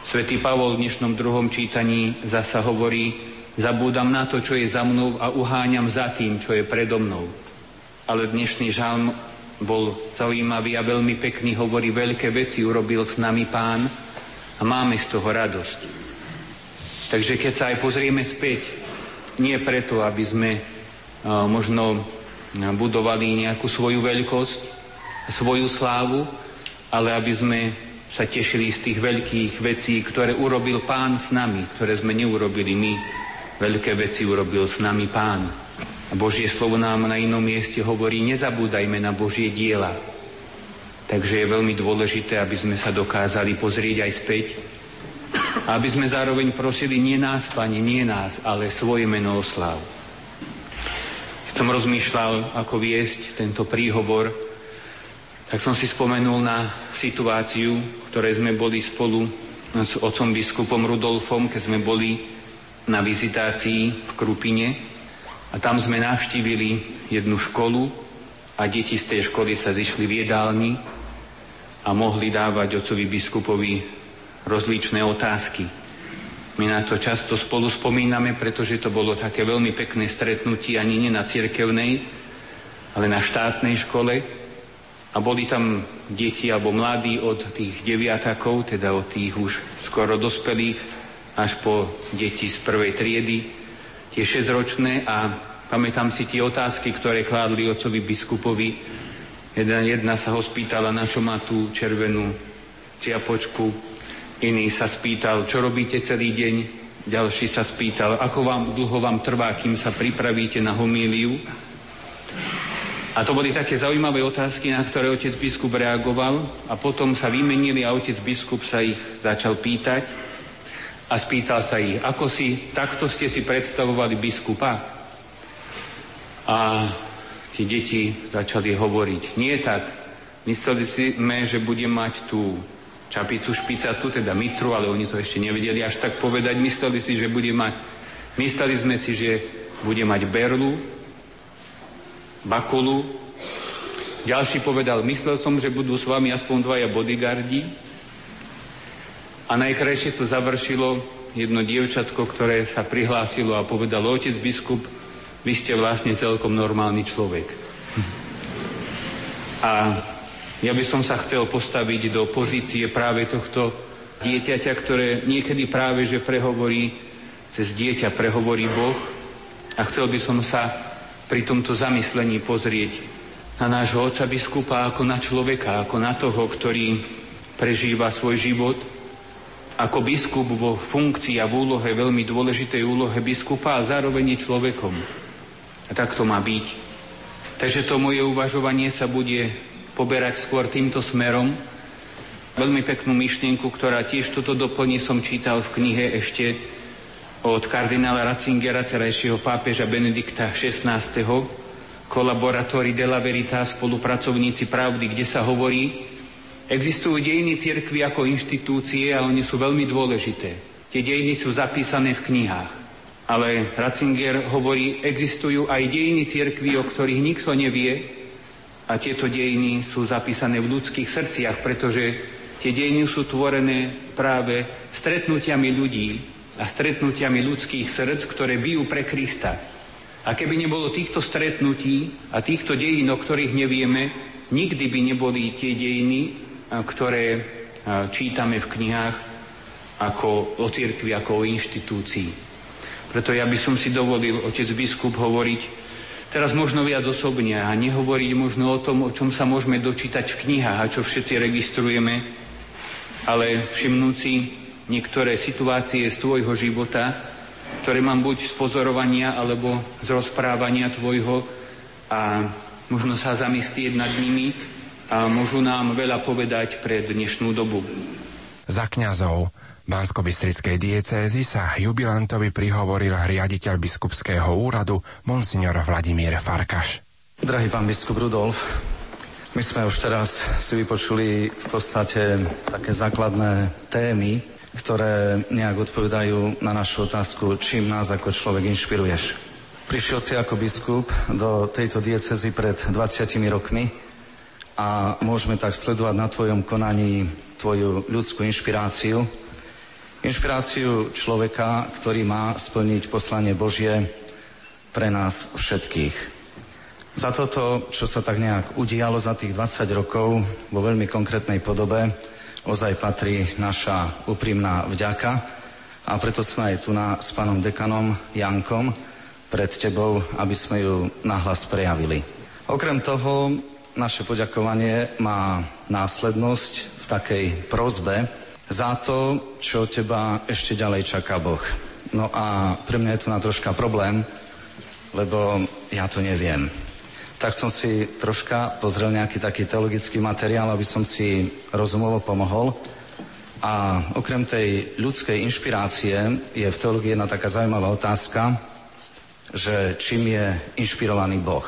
Svetý 0.02 0.38
Pavol 0.42 0.74
v 0.74 0.86
dnešnom 0.86 1.14
druhom 1.14 1.46
čítaní 1.46 2.18
zasa 2.26 2.62
hovorí, 2.62 3.14
zabúdam 3.54 4.10
na 4.10 4.26
to, 4.26 4.42
čo 4.42 4.58
je 4.58 4.66
za 4.66 4.82
mnou 4.82 5.18
a 5.22 5.30
uháňam 5.30 5.86
za 5.86 6.10
tým, 6.10 6.42
čo 6.42 6.54
je 6.58 6.66
predo 6.66 6.98
mnou. 6.98 7.26
Ale 8.10 8.30
dnešný 8.30 8.70
žalm 8.74 9.14
bol 9.62 9.94
zaujímavý 10.18 10.74
a 10.74 10.86
veľmi 10.86 11.18
pekný, 11.18 11.54
hovorí, 11.54 11.94
veľké 11.94 12.34
veci 12.34 12.66
urobil 12.66 13.02
s 13.02 13.18
nami 13.18 13.46
pán, 13.50 14.05
a 14.56 14.62
máme 14.64 14.96
z 14.96 15.06
toho 15.12 15.28
radosť. 15.28 15.80
Takže 17.12 17.34
keď 17.38 17.52
sa 17.52 17.64
aj 17.70 17.76
pozrieme 17.78 18.24
späť, 18.26 18.66
nie 19.36 19.54
preto, 19.60 20.00
aby 20.00 20.24
sme 20.24 20.50
možno 21.26 22.00
budovali 22.56 23.44
nejakú 23.44 23.68
svoju 23.68 24.00
veľkosť, 24.00 24.60
svoju 25.28 25.68
slávu, 25.68 26.24
ale 26.88 27.12
aby 27.12 27.32
sme 27.36 27.60
sa 28.08 28.24
tešili 28.24 28.72
z 28.72 28.90
tých 28.90 28.98
veľkých 29.02 29.52
vecí, 29.60 30.00
ktoré 30.00 30.32
urobil 30.32 30.80
Pán 30.86 31.20
s 31.20 31.36
nami, 31.36 31.68
ktoré 31.76 31.92
sme 31.98 32.16
neurobili 32.16 32.72
my. 32.72 32.94
Veľké 33.60 33.92
veci 33.92 34.24
urobil 34.24 34.64
s 34.64 34.80
nami 34.80 35.04
Pán. 35.10 35.44
Božie 36.16 36.48
slovo 36.48 36.80
nám 36.80 37.10
na 37.10 37.20
inom 37.20 37.42
mieste 37.42 37.82
hovorí, 37.84 38.22
nezabúdajme 38.24 39.02
na 39.02 39.12
Božie 39.12 39.52
diela, 39.52 39.92
Takže 41.06 41.38
je 41.38 41.46
veľmi 41.46 41.70
dôležité, 41.78 42.42
aby 42.42 42.58
sme 42.58 42.74
sa 42.74 42.90
dokázali 42.90 43.54
pozrieť 43.54 44.02
aj 44.02 44.12
späť. 44.12 44.46
Aby 45.70 45.86
sme 45.86 46.10
zároveň 46.10 46.50
prosili 46.50 46.98
nie 46.98 47.14
nás, 47.14 47.46
Pane, 47.54 47.78
nie 47.78 48.02
nás, 48.02 48.42
ale 48.42 48.74
svoje 48.74 49.06
meno 49.06 49.38
oslav. 49.38 49.78
Keď 51.50 51.54
som 51.54 51.70
rozmýšľal, 51.70 52.58
ako 52.58 52.74
viesť 52.82 53.38
tento 53.38 53.62
príhovor, 53.62 54.34
tak 55.46 55.62
som 55.62 55.78
si 55.78 55.86
spomenul 55.86 56.42
na 56.42 56.66
situáciu, 56.90 57.78
ktorej 58.10 58.42
sme 58.42 58.58
boli 58.58 58.82
spolu 58.82 59.30
s 59.78 59.94
otcom 60.02 60.34
biskupom 60.34 60.82
Rudolfom, 60.90 61.46
keď 61.46 61.70
sme 61.70 61.78
boli 61.78 62.18
na 62.90 62.98
vizitácii 62.98 63.82
v 63.94 64.12
Krupine 64.18 64.74
a 65.54 65.62
tam 65.62 65.78
sme 65.78 66.02
navštívili 66.02 66.82
jednu 67.14 67.38
školu 67.38 67.86
a 68.58 68.66
deti 68.66 68.98
z 68.98 69.06
tej 69.06 69.20
školy 69.30 69.54
sa 69.54 69.70
zišli 69.70 70.04
v 70.10 70.26
jedálni 70.26 70.95
a 71.86 71.94
mohli 71.94 72.34
dávať 72.34 72.82
otcovi 72.82 73.06
biskupovi 73.06 73.72
rozličné 74.42 74.98
otázky. 75.06 75.62
My 76.58 76.66
na 76.66 76.82
to 76.82 76.98
často 76.98 77.38
spolu 77.38 77.70
spomíname, 77.70 78.34
pretože 78.34 78.82
to 78.82 78.90
bolo 78.90 79.14
také 79.14 79.46
veľmi 79.46 79.70
pekné 79.70 80.10
stretnutie 80.10 80.80
ani 80.82 80.98
nie 80.98 81.12
na 81.14 81.22
cirkevnej, 81.22 82.02
ale 82.98 83.06
na 83.06 83.22
štátnej 83.22 83.76
škole. 83.86 84.14
A 85.14 85.16
boli 85.22 85.46
tam 85.46 85.84
deti 86.10 86.50
alebo 86.50 86.74
mladí 86.74 87.22
od 87.22 87.54
tých 87.54 87.86
deviatakov, 87.86 88.72
teda 88.72 88.90
od 88.92 89.06
tých 89.06 89.36
už 89.36 89.52
skoro 89.86 90.18
dospelých, 90.18 90.80
až 91.36 91.60
po 91.60 91.86
deti 92.16 92.48
z 92.48 92.56
prvej 92.64 92.96
triedy, 92.96 93.38
tie 94.10 94.24
šesťročné 94.24 95.04
a 95.04 95.16
pamätám 95.68 96.08
si 96.08 96.24
tie 96.24 96.40
otázky, 96.40 96.96
ktoré 96.96 97.22
kládli 97.28 97.68
otcovi 97.68 98.00
biskupovi, 98.00 98.68
Jedna, 99.56 99.80
jedna 99.80 100.20
sa 100.20 100.36
ho 100.36 100.44
spýtala, 100.44 100.92
na 100.92 101.08
čo 101.08 101.24
má 101.24 101.40
tú 101.40 101.72
červenú 101.72 102.28
čiapočku. 103.00 103.72
Iný 104.44 104.68
sa 104.68 104.84
spýtal, 104.84 105.48
čo 105.48 105.64
robíte 105.64 105.96
celý 106.04 106.36
deň. 106.36 106.54
Ďalší 107.08 107.48
sa 107.48 107.64
spýtal, 107.64 108.20
ako 108.20 108.44
vám 108.44 108.62
dlho 108.76 109.00
vám 109.00 109.24
trvá, 109.24 109.56
kým 109.56 109.72
sa 109.80 109.96
pripravíte 109.96 110.60
na 110.60 110.76
homíliu. 110.76 111.40
A 113.16 113.24
to 113.24 113.32
boli 113.32 113.48
také 113.48 113.80
zaujímavé 113.80 114.20
otázky, 114.20 114.76
na 114.76 114.84
ktoré 114.84 115.08
otec 115.08 115.32
biskup 115.40 115.72
reagoval 115.72 116.44
a 116.68 116.76
potom 116.76 117.16
sa 117.16 117.32
vymenili 117.32 117.80
a 117.80 117.96
otec 117.96 118.20
biskup 118.20 118.60
sa 118.60 118.84
ich 118.84 119.00
začal 119.24 119.56
pýtať 119.56 120.04
a 121.08 121.16
spýtal 121.16 121.64
sa 121.64 121.80
ich, 121.80 121.96
ako 122.04 122.28
si, 122.28 122.76
takto 122.76 123.08
ste 123.08 123.32
si 123.32 123.40
predstavovali 123.40 124.20
biskupa? 124.20 124.84
A 126.44 126.58
tie 127.56 127.64
deti 127.64 128.12
začali 128.28 128.76
hovoriť, 128.76 129.40
nie 129.40 129.56
tak, 129.64 129.88
mysleli 130.44 130.84
sme, 130.84 131.48
že 131.48 131.56
bude 131.56 131.88
mať 131.88 132.28
tú 132.28 132.60
čapicu 133.08 133.56
špicatu, 133.56 134.12
teda 134.12 134.36
mitru, 134.36 134.76
ale 134.76 134.92
oni 134.92 135.08
to 135.08 135.16
ešte 135.16 135.40
nevedeli 135.40 135.80
až 135.80 135.96
tak 135.96 136.20
povedať, 136.20 136.60
mysleli 136.60 137.00
si, 137.00 137.16
že 137.16 137.32
bude 137.32 137.48
mať, 137.56 137.72
mysleli 138.36 138.76
sme 138.76 139.00
si, 139.00 139.16
že 139.16 139.40
bude 139.80 140.04
mať 140.04 140.28
berlu, 140.28 140.76
bakulu, 142.44 143.08
ďalší 144.28 144.60
povedal, 144.60 145.00
myslel 145.00 145.40
som, 145.40 145.56
že 145.56 145.72
budú 145.72 145.96
s 145.96 146.04
vami 146.04 146.36
aspoň 146.36 146.56
dvaja 146.60 146.88
bodyguardi. 146.92 147.62
A 149.46 149.54
najkrajšie 149.54 150.18
to 150.18 150.26
završilo. 150.26 150.98
Jedno 151.36 151.60
dievčatko, 151.62 152.26
ktoré 152.26 152.64
sa 152.64 152.82
prihlásilo 152.82 153.54
a 153.54 153.62
povedalo, 153.68 154.10
otec 154.16 154.34
biskup, 154.40 154.80
vy 155.46 155.54
ste 155.54 155.78
vlastne 155.78 156.18
celkom 156.18 156.50
normálny 156.58 157.06
človek. 157.06 157.46
A 159.62 159.94
ja 160.58 160.72
by 160.74 160.82
som 160.82 161.06
sa 161.06 161.14
chcel 161.22 161.46
postaviť 161.46 162.10
do 162.10 162.26
pozície 162.26 162.90
práve 162.90 163.30
tohto 163.30 163.70
dieťaťa, 164.26 164.72
ktoré 164.74 165.08
niekedy 165.22 165.70
práve, 165.70 166.02
že 166.02 166.18
prehovorí, 166.18 166.98
cez 167.54 167.78
dieťa 167.78 168.10
prehovorí 168.10 168.66
Boh 168.66 168.96
a 169.78 169.86
chcel 169.86 170.10
by 170.10 170.18
som 170.18 170.42
sa 170.42 170.66
pri 171.30 171.46
tomto 171.46 171.78
zamyslení 171.78 172.42
pozrieť 172.42 173.00
na 173.56 173.70
nášho 173.70 174.04
oca 174.04 174.28
biskupa 174.28 174.84
ako 174.84 175.06
na 175.08 175.16
človeka, 175.16 175.80
ako 175.80 175.96
na 175.96 176.12
toho, 176.12 176.44
ktorý 176.44 177.00
prežíva 177.56 178.12
svoj 178.12 178.36
život, 178.36 178.76
ako 179.80 179.98
biskup 180.04 180.44
vo 180.52 180.76
funkcii 180.76 181.40
a 181.40 181.48
v 181.48 181.64
úlohe, 181.64 181.88
veľmi 181.88 182.24
dôležitej 182.24 182.84
úlohe 182.84 183.16
biskupa 183.24 183.80
a 183.80 183.86
zároveň 183.86 184.36
je 184.36 184.42
človekom. 184.44 184.94
A 185.86 185.92
tak 185.94 186.14
to 186.18 186.26
má 186.26 186.42
byť. 186.42 186.66
Takže 187.56 187.88
to 187.88 187.96
moje 187.96 188.20
uvažovanie 188.20 188.92
sa 188.92 189.08
bude 189.08 189.48
poberať 189.96 190.44
skôr 190.44 190.68
týmto 190.68 191.00
smerom, 191.00 191.48
veľmi 192.56 192.84
peknú 192.84 193.12
myšlienku, 193.16 193.68
ktorá 193.68 194.04
tiež 194.04 194.32
toto 194.32 194.56
doplní, 194.56 195.00
som 195.00 195.24
čítal 195.24 195.60
v 195.60 195.72
knihe 195.80 196.04
ešte 196.16 196.56
od 197.44 197.64
kardinála 197.64 198.26
Ratzingera, 198.26 198.84
terajšieho 198.84 199.40
pápeža 199.40 199.84
Benedikta 199.84 200.52
XVI. 200.52 201.00
Kolaboratóri 202.06 202.94
della 202.96 203.18
Verita, 203.20 203.66
spolupracovníci 203.66 204.70
pravdy, 204.70 205.10
kde 205.10 205.26
sa 205.26 205.42
hovorí, 205.42 206.06
existujú 206.66 207.18
dejiny 207.18 207.58
cirkvy 207.60 208.02
ako 208.02 208.24
inštitúcie 208.24 209.12
a 209.14 209.22
oni 209.22 209.42
sú 209.44 209.58
veľmi 209.58 209.84
dôležité. 209.84 210.50
Tie 210.90 211.02
dejiny 211.02 211.34
sú 211.34 211.50
zapísané 211.52 212.14
v 212.14 212.24
knihách. 212.30 212.85
Ale 213.26 213.74
Ratzinger 213.74 214.46
hovorí, 214.54 215.02
existujú 215.02 215.66
aj 215.66 215.82
dejiny 215.90 216.30
cirkvy, 216.30 216.78
o 216.78 216.86
ktorých 216.86 217.20
nikto 217.20 217.50
nevie, 217.58 218.16
a 218.86 219.02
tieto 219.02 219.26
dejiny 219.26 219.82
sú 219.82 220.06
zapísané 220.06 220.62
v 220.62 220.78
ľudských 220.78 221.10
srdciach, 221.10 221.58
pretože 221.58 222.04
tie 222.62 222.70
dejiny 222.70 223.10
sú 223.10 223.26
tvorené 223.26 223.90
práve 224.14 224.62
stretnutiami 224.94 225.74
ľudí 225.74 226.08
a 226.62 226.64
stretnutiami 226.64 227.42
ľudských 227.42 227.90
srdc, 227.90 228.22
ktoré 228.30 228.62
bijú 228.62 228.86
pre 228.86 229.02
Krista. 229.02 229.58
A 230.26 230.34
keby 230.38 230.54
nebolo 230.54 230.94
týchto 230.94 231.18
stretnutí 231.18 232.30
a 232.30 232.42
týchto 232.42 232.78
dejín, 232.78 233.10
o 233.10 233.18
ktorých 233.18 233.54
nevieme, 233.54 234.10
nikdy 234.54 234.86
by 234.86 235.00
neboli 235.02 235.54
tie 235.58 235.74
dejiny, 235.74 236.20
ktoré 236.70 237.42
čítame 238.14 238.62
v 238.62 238.70
knihách 238.70 239.16
ako 239.98 240.62
o 240.62 240.66
cirkvi, 240.70 241.10
ako 241.10 241.42
o 241.42 241.46
inštitúcii. 241.46 242.45
Preto 243.16 243.32
ja 243.32 243.48
by 243.48 243.56
som 243.56 243.80
si 243.80 243.88
dovolil, 243.88 244.44
otec 244.44 244.68
biskup, 244.76 245.16
hovoriť 245.16 245.88
Teraz 246.26 246.52
možno 246.52 246.84
viac 246.84 247.06
osobne 247.08 247.56
a 247.56 247.72
nehovoriť 247.72 248.30
možno 248.36 248.68
o 248.68 248.82
tom, 248.82 249.08
o 249.08 249.14
čom 249.14 249.32
sa 249.32 249.48
môžeme 249.48 249.80
dočítať 249.80 250.36
v 250.36 250.38
knihách 250.44 250.78
a 250.84 250.90
čo 250.92 251.00
všetci 251.00 251.38
registrujeme, 251.40 252.20
ale 253.24 253.56
všimnúci 253.72 254.52
niektoré 254.92 255.40
situácie 255.40 256.04
z 256.10 256.16
tvojho 256.20 256.52
života, 256.52 257.14
ktoré 257.80 258.04
mám 258.04 258.20
buď 258.20 258.52
z 258.52 258.54
pozorovania 258.58 259.32
alebo 259.32 259.80
z 260.04 260.12
rozprávania 260.12 260.92
tvojho 260.92 261.40
a 262.12 262.44
možno 262.92 263.16
sa 263.16 263.32
zamyslieť 263.32 263.96
nad 263.96 264.12
nimi 264.20 264.52
a 265.08 265.30
môžu 265.32 265.64
nám 265.64 265.96
veľa 265.96 266.20
povedať 266.20 266.84
pre 266.84 267.00
dnešnú 267.00 267.54
dobu. 267.54 267.80
Za 268.66 268.90
kňazov 268.90 269.54
bansko 269.86 270.20
diecézy 270.22 271.46
sa 271.46 271.78
jubilantovi 271.78 272.50
prihovoril 272.50 273.14
riaditeľ 273.14 273.74
biskupského 273.78 274.50
úradu 274.50 274.98
monsignor 275.30 275.78
Vladimír 275.86 276.34
Farkaš. 276.42 277.00
Drahý 277.38 277.70
pán 277.70 277.86
biskup 277.86 278.18
Rudolf, 278.18 278.66
my 279.54 279.62
sme 279.62 279.86
už 279.88 279.96
teraz 280.02 280.44
si 280.60 280.76
vypočuli 280.76 281.48
v 281.48 281.66
podstate 281.70 282.42
také 282.68 282.90
základné 282.92 283.72
témy, 283.88 284.42
ktoré 284.76 285.40
nejak 285.48 285.88
odpovedajú 285.88 286.60
na 286.60 286.76
našu 286.76 287.08
otázku, 287.08 287.56
čím 287.56 287.88
nás 287.88 288.12
ako 288.12 288.34
človek 288.34 288.68
inšpiruješ. 288.68 289.32
Prišiel 289.86 290.20
si 290.20 290.34
ako 290.34 290.58
biskup 290.58 291.06
do 291.30 291.70
tejto 291.70 292.02
diecezy 292.02 292.50
pred 292.50 292.74
20 292.90 292.98
rokmi 293.48 293.88
a 294.76 295.16
môžeme 295.22 295.56
tak 295.56 295.78
sledovať 295.78 296.14
na 296.18 296.26
tvojom 296.28 296.60
konaní 296.66 297.30
tvoju 297.56 298.04
ľudskú 298.12 298.44
inšpiráciu, 298.44 299.24
Inšpiráciu 300.24 301.12
človeka, 301.12 301.92
ktorý 302.00 302.24
má 302.24 302.56
splniť 302.56 303.12
poslanie 303.12 303.52
Božie 303.52 304.08
pre 304.96 305.12
nás 305.12 305.52
všetkých. 305.60 306.16
Za 307.16 307.32
toto, 307.32 307.88
čo 307.92 308.08
sa 308.08 308.24
tak 308.24 308.40
nejak 308.40 308.76
udialo 308.80 309.20
za 309.20 309.36
tých 309.36 309.52
20 309.52 309.88
rokov 309.92 310.40
vo 310.72 310.80
veľmi 310.80 311.08
konkrétnej 311.08 311.60
podobe, 311.60 312.12
ozaj 312.64 313.00
patrí 313.00 313.44
naša 313.60 314.24
úprimná 314.28 314.88
vďaka 314.88 315.32
a 316.08 316.12
preto 316.16 316.40
sme 316.40 316.72
aj 316.72 316.76
tu 316.84 316.96
na, 316.96 317.16
s 317.20 317.32
pánom 317.36 317.60
dekanom 317.60 318.16
Jankom 318.32 318.92
pred 319.48 319.70
tebou, 319.72 320.20
aby 320.40 320.54
sme 320.56 320.76
ju 320.80 320.94
nahlas 321.24 321.64
prejavili. 321.68 322.20
Okrem 322.66 323.00
toho, 323.00 323.52
naše 323.96 324.26
poďakovanie 324.28 325.16
má 325.22 325.64
následnosť 325.88 326.72
v 327.00 327.04
takej 327.08 327.44
prozbe, 327.72 328.28
za 328.66 328.98
to, 328.98 329.38
čo 329.62 329.86
teba 329.86 330.42
ešte 330.50 330.74
ďalej 330.74 331.06
čaká 331.06 331.38
Boh. 331.38 331.62
No 332.14 332.30
a 332.30 332.74
pre 332.86 332.98
mňa 332.98 333.10
je 333.14 333.22
tu 333.22 333.28
na 333.30 333.38
troška 333.42 333.74
problém, 333.74 334.22
lebo 335.14 335.62
ja 335.90 336.06
to 336.10 336.18
neviem. 336.18 336.70
Tak 337.36 337.52
som 337.52 337.68
si 337.68 338.08
troška 338.16 338.80
pozrel 338.80 339.12
nejaký 339.12 339.38
taký 339.38 339.68
teologický 339.68 340.18
materiál, 340.18 340.72
aby 340.72 340.84
som 340.86 341.04
si 341.04 341.52
rozumovo 341.70 342.18
pomohol. 342.18 342.72
A 343.60 344.04
okrem 344.16 344.44
tej 344.44 344.96
ľudskej 345.00 345.44
inšpirácie 345.44 346.16
je 346.52 346.68
v 346.68 346.80
teológii 346.80 347.12
jedna 347.16 347.28
taká 347.28 347.48
zaujímavá 347.48 347.88
otázka, 347.92 348.56
že 349.52 349.96
čím 350.00 350.32
je 350.32 350.58
inšpirovaný 350.80 351.38
Boh. 351.40 351.64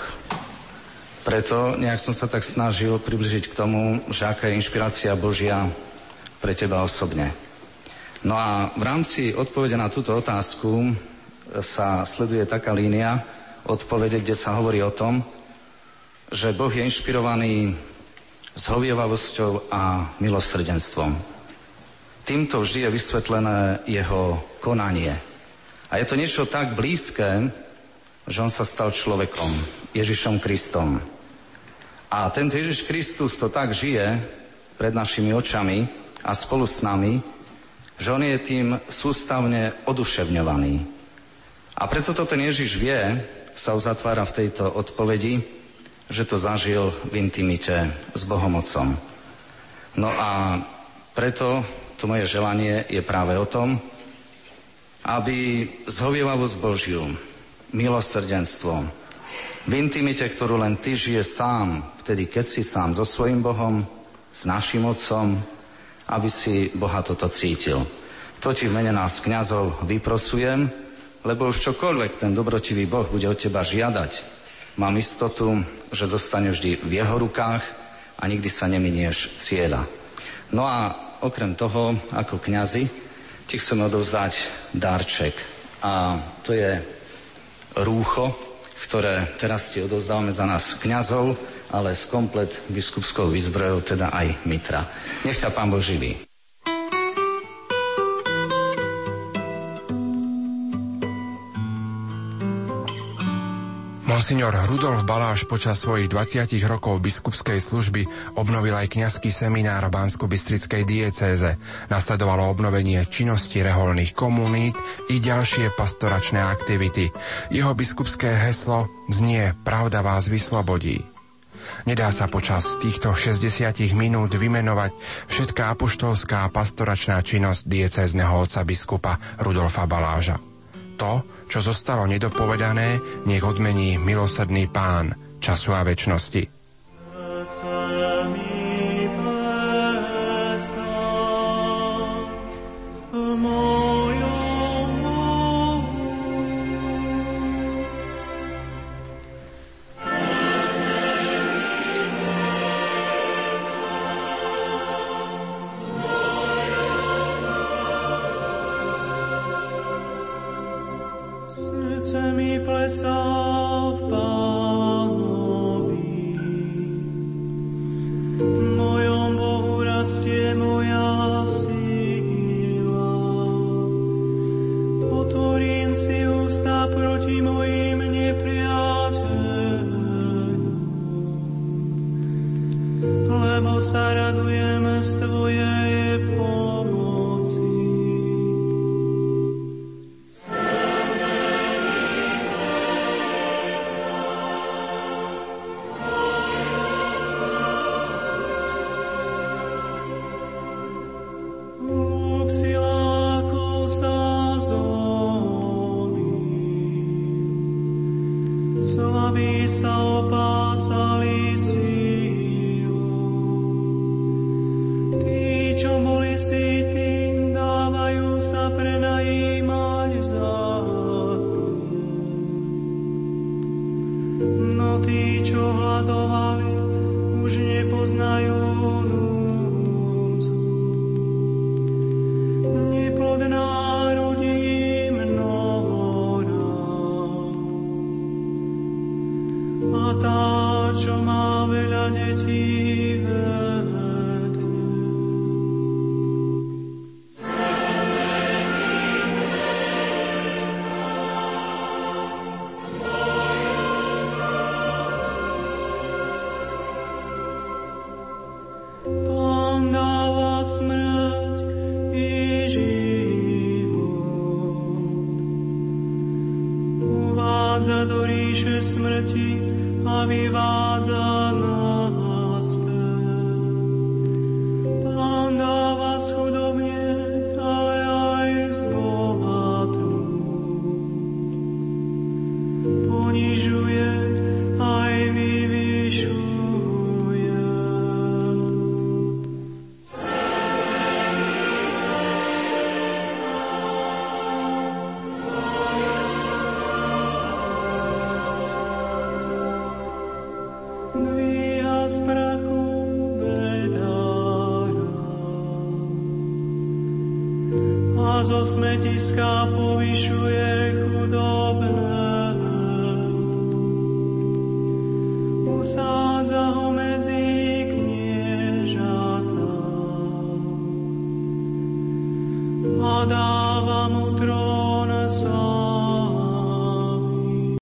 Preto 1.24 1.76
nejak 1.76 2.00
som 2.00 2.16
sa 2.16 2.24
tak 2.24 2.40
snažil 2.40 2.96
približiť 2.96 3.52
k 3.52 3.56
tomu, 3.56 4.00
že 4.08 4.24
aká 4.24 4.48
je 4.48 4.56
inšpirácia 4.56 5.12
Božia 5.12 5.68
pre 6.38 6.54
teba 6.54 6.82
osobne. 6.82 7.34
No 8.26 8.34
a 8.34 8.74
v 8.74 8.82
rámci 8.82 9.30
odpovede 9.30 9.78
na 9.78 9.86
túto 9.86 10.14
otázku 10.14 10.90
sa 11.62 12.02
sleduje 12.02 12.42
taká 12.46 12.74
línia 12.74 13.22
odpovede, 13.68 14.24
kde 14.24 14.34
sa 14.34 14.56
hovorí 14.58 14.82
o 14.82 14.90
tom, 14.90 15.22
že 16.32 16.56
Boh 16.56 16.72
je 16.72 16.82
inšpirovaný 16.84 17.76
zhovievavosťou 18.58 19.70
a 19.70 20.12
milosrdenstvom. 20.18 21.14
Týmto 22.24 22.60
vždy 22.60 22.84
je 22.84 22.94
vysvetlené 22.96 23.58
jeho 23.88 24.42
konanie. 24.60 25.14
A 25.88 25.96
je 25.96 26.04
to 26.04 26.20
niečo 26.20 26.44
tak 26.44 26.76
blízke, 26.76 27.48
že 28.28 28.42
on 28.44 28.52
sa 28.52 28.68
stal 28.68 28.92
človekom, 28.92 29.48
Ježišom 29.96 30.36
Kristom. 30.36 31.00
A 32.12 32.28
tento 32.28 32.60
Ježiš 32.60 32.84
Kristus 32.84 33.40
to 33.40 33.48
tak 33.48 33.72
žije 33.72 34.20
pred 34.76 34.92
našimi 34.92 35.32
očami, 35.32 35.88
a 36.24 36.32
spolu 36.34 36.66
s 36.66 36.82
nami, 36.82 37.20
že 37.98 38.14
on 38.14 38.22
je 38.22 38.38
tým 38.38 38.66
sústavne 38.86 39.74
oduševňovaný. 39.86 40.74
A 41.78 41.86
preto 41.86 42.14
to 42.14 42.26
ten 42.26 42.42
Ježiš 42.42 42.78
vie, 42.78 42.98
sa 43.58 43.74
uzatvára 43.74 44.22
v 44.22 44.36
tejto 44.44 44.70
odpovedi, 44.70 45.42
že 46.06 46.22
to 46.22 46.38
zažil 46.38 46.94
v 47.10 47.26
intimite 47.26 47.90
s 48.14 48.22
Bohomocom. 48.22 48.94
No 49.98 50.08
a 50.14 50.62
preto 51.18 51.66
to 51.98 52.06
moje 52.06 52.30
želanie 52.30 52.86
je 52.86 53.02
práve 53.02 53.34
o 53.34 53.42
tom, 53.42 53.82
aby 55.02 55.66
zhovievavosť 55.90 56.56
Božiu, 56.62 57.02
milosrdenstvo, 57.74 58.86
v 59.68 59.72
intimite, 59.76 60.24
ktorú 60.24 60.56
len 60.56 60.80
Ty 60.80 60.96
žije 60.96 61.20
sám, 61.20 61.84
vtedy 62.00 62.24
keď 62.30 62.46
si 62.46 62.62
sám 62.64 62.96
so 62.96 63.04
svojim 63.04 63.44
Bohom, 63.44 63.84
s 64.32 64.48
našim 64.48 64.86
Otcom, 64.88 65.36
aby 66.08 66.28
si 66.32 66.72
Boha 66.72 67.04
toto 67.04 67.28
cítil. 67.28 67.84
To 68.40 68.54
ti 68.54 68.70
v 68.70 68.74
mene 68.80 68.94
nás, 68.94 69.20
kňazov, 69.20 69.84
vyprosujem, 69.84 70.70
lebo 71.26 71.50
už 71.50 71.60
čokoľvek 71.68 72.16
ten 72.16 72.32
dobrotivý 72.32 72.88
Boh 72.88 73.04
bude 73.04 73.28
od 73.28 73.36
teba 73.36 73.60
žiadať, 73.60 74.12
mám 74.78 74.94
istotu, 74.96 75.60
že 75.90 76.08
zostane 76.08 76.54
vždy 76.54 76.80
v 76.80 76.92
jeho 77.02 77.16
rukách 77.18 77.64
a 78.18 78.22
nikdy 78.24 78.48
sa 78.48 78.70
neminieš 78.70 79.36
cieľa. 79.42 79.84
No 80.54 80.64
a 80.64 80.94
okrem 81.20 81.58
toho, 81.58 81.98
ako 82.14 82.38
kňazi, 82.38 82.88
ti 83.48 83.56
chceme 83.58 83.90
odovzdať 83.90 84.32
darček. 84.76 85.34
A 85.82 86.16
to 86.46 86.54
je 86.54 86.78
rúcho, 87.82 88.32
ktoré 88.78 89.34
teraz 89.36 89.74
ti 89.74 89.82
odovzdávame 89.82 90.30
za 90.30 90.46
nás 90.46 90.78
kňazov, 90.78 91.34
ale 91.72 91.92
s 91.92 92.08
komplet 92.08 92.62
biskupskou 92.72 93.28
výzbrojou, 93.28 93.96
teda 93.96 94.12
aj 94.12 94.48
Mitra. 94.48 94.84
Nech 95.24 95.38
ťa 95.40 95.52
Pán 95.52 95.68
Boh. 95.68 95.84
Monsignor 104.18 104.50
Rudolf 104.66 105.06
Baláš 105.06 105.46
počas 105.46 105.78
svojich 105.78 106.10
20 106.10 106.50
rokov 106.66 106.98
biskupskej 106.98 107.62
služby 107.62 108.02
obnovil 108.34 108.74
aj 108.74 108.90
kňazský 108.90 109.30
seminár 109.30 109.86
v 109.86 109.94
bansko 109.94 110.26
bystrickej 110.26 110.82
diecéze. 110.82 111.54
Nasledovalo 111.86 112.50
obnovenie 112.50 113.06
činnosti 113.06 113.62
reholných 113.62 114.18
komunít 114.18 114.74
i 115.06 115.22
ďalšie 115.22 115.70
pastoračné 115.78 116.42
aktivity. 116.42 117.14
Jeho 117.54 117.72
biskupské 117.78 118.34
heslo 118.42 118.90
znie 119.06 119.54
Pravda 119.62 120.02
vás 120.02 120.26
vyslobodí. 120.26 121.17
Nedá 121.86 122.10
sa 122.10 122.26
počas 122.26 122.76
týchto 122.82 123.14
60 123.14 123.94
minút 123.94 124.34
vymenovať 124.34 124.92
všetká 125.30 125.78
apoštolská 125.78 126.50
pastoračná 126.50 127.22
činnosť 127.22 127.70
diecézneho 127.70 128.34
otca 128.34 128.66
biskupa 128.66 129.12
Rudolfa 129.40 129.86
Baláža. 129.86 130.36
To, 130.98 131.22
čo 131.46 131.62
zostalo 131.62 132.10
nedopovedané, 132.10 132.98
nech 133.24 133.46
odmení 133.46 133.96
milosrdný 134.02 134.66
pán 134.66 135.14
času 135.38 135.70
a 135.72 135.86
väčšnosti. 135.86 136.57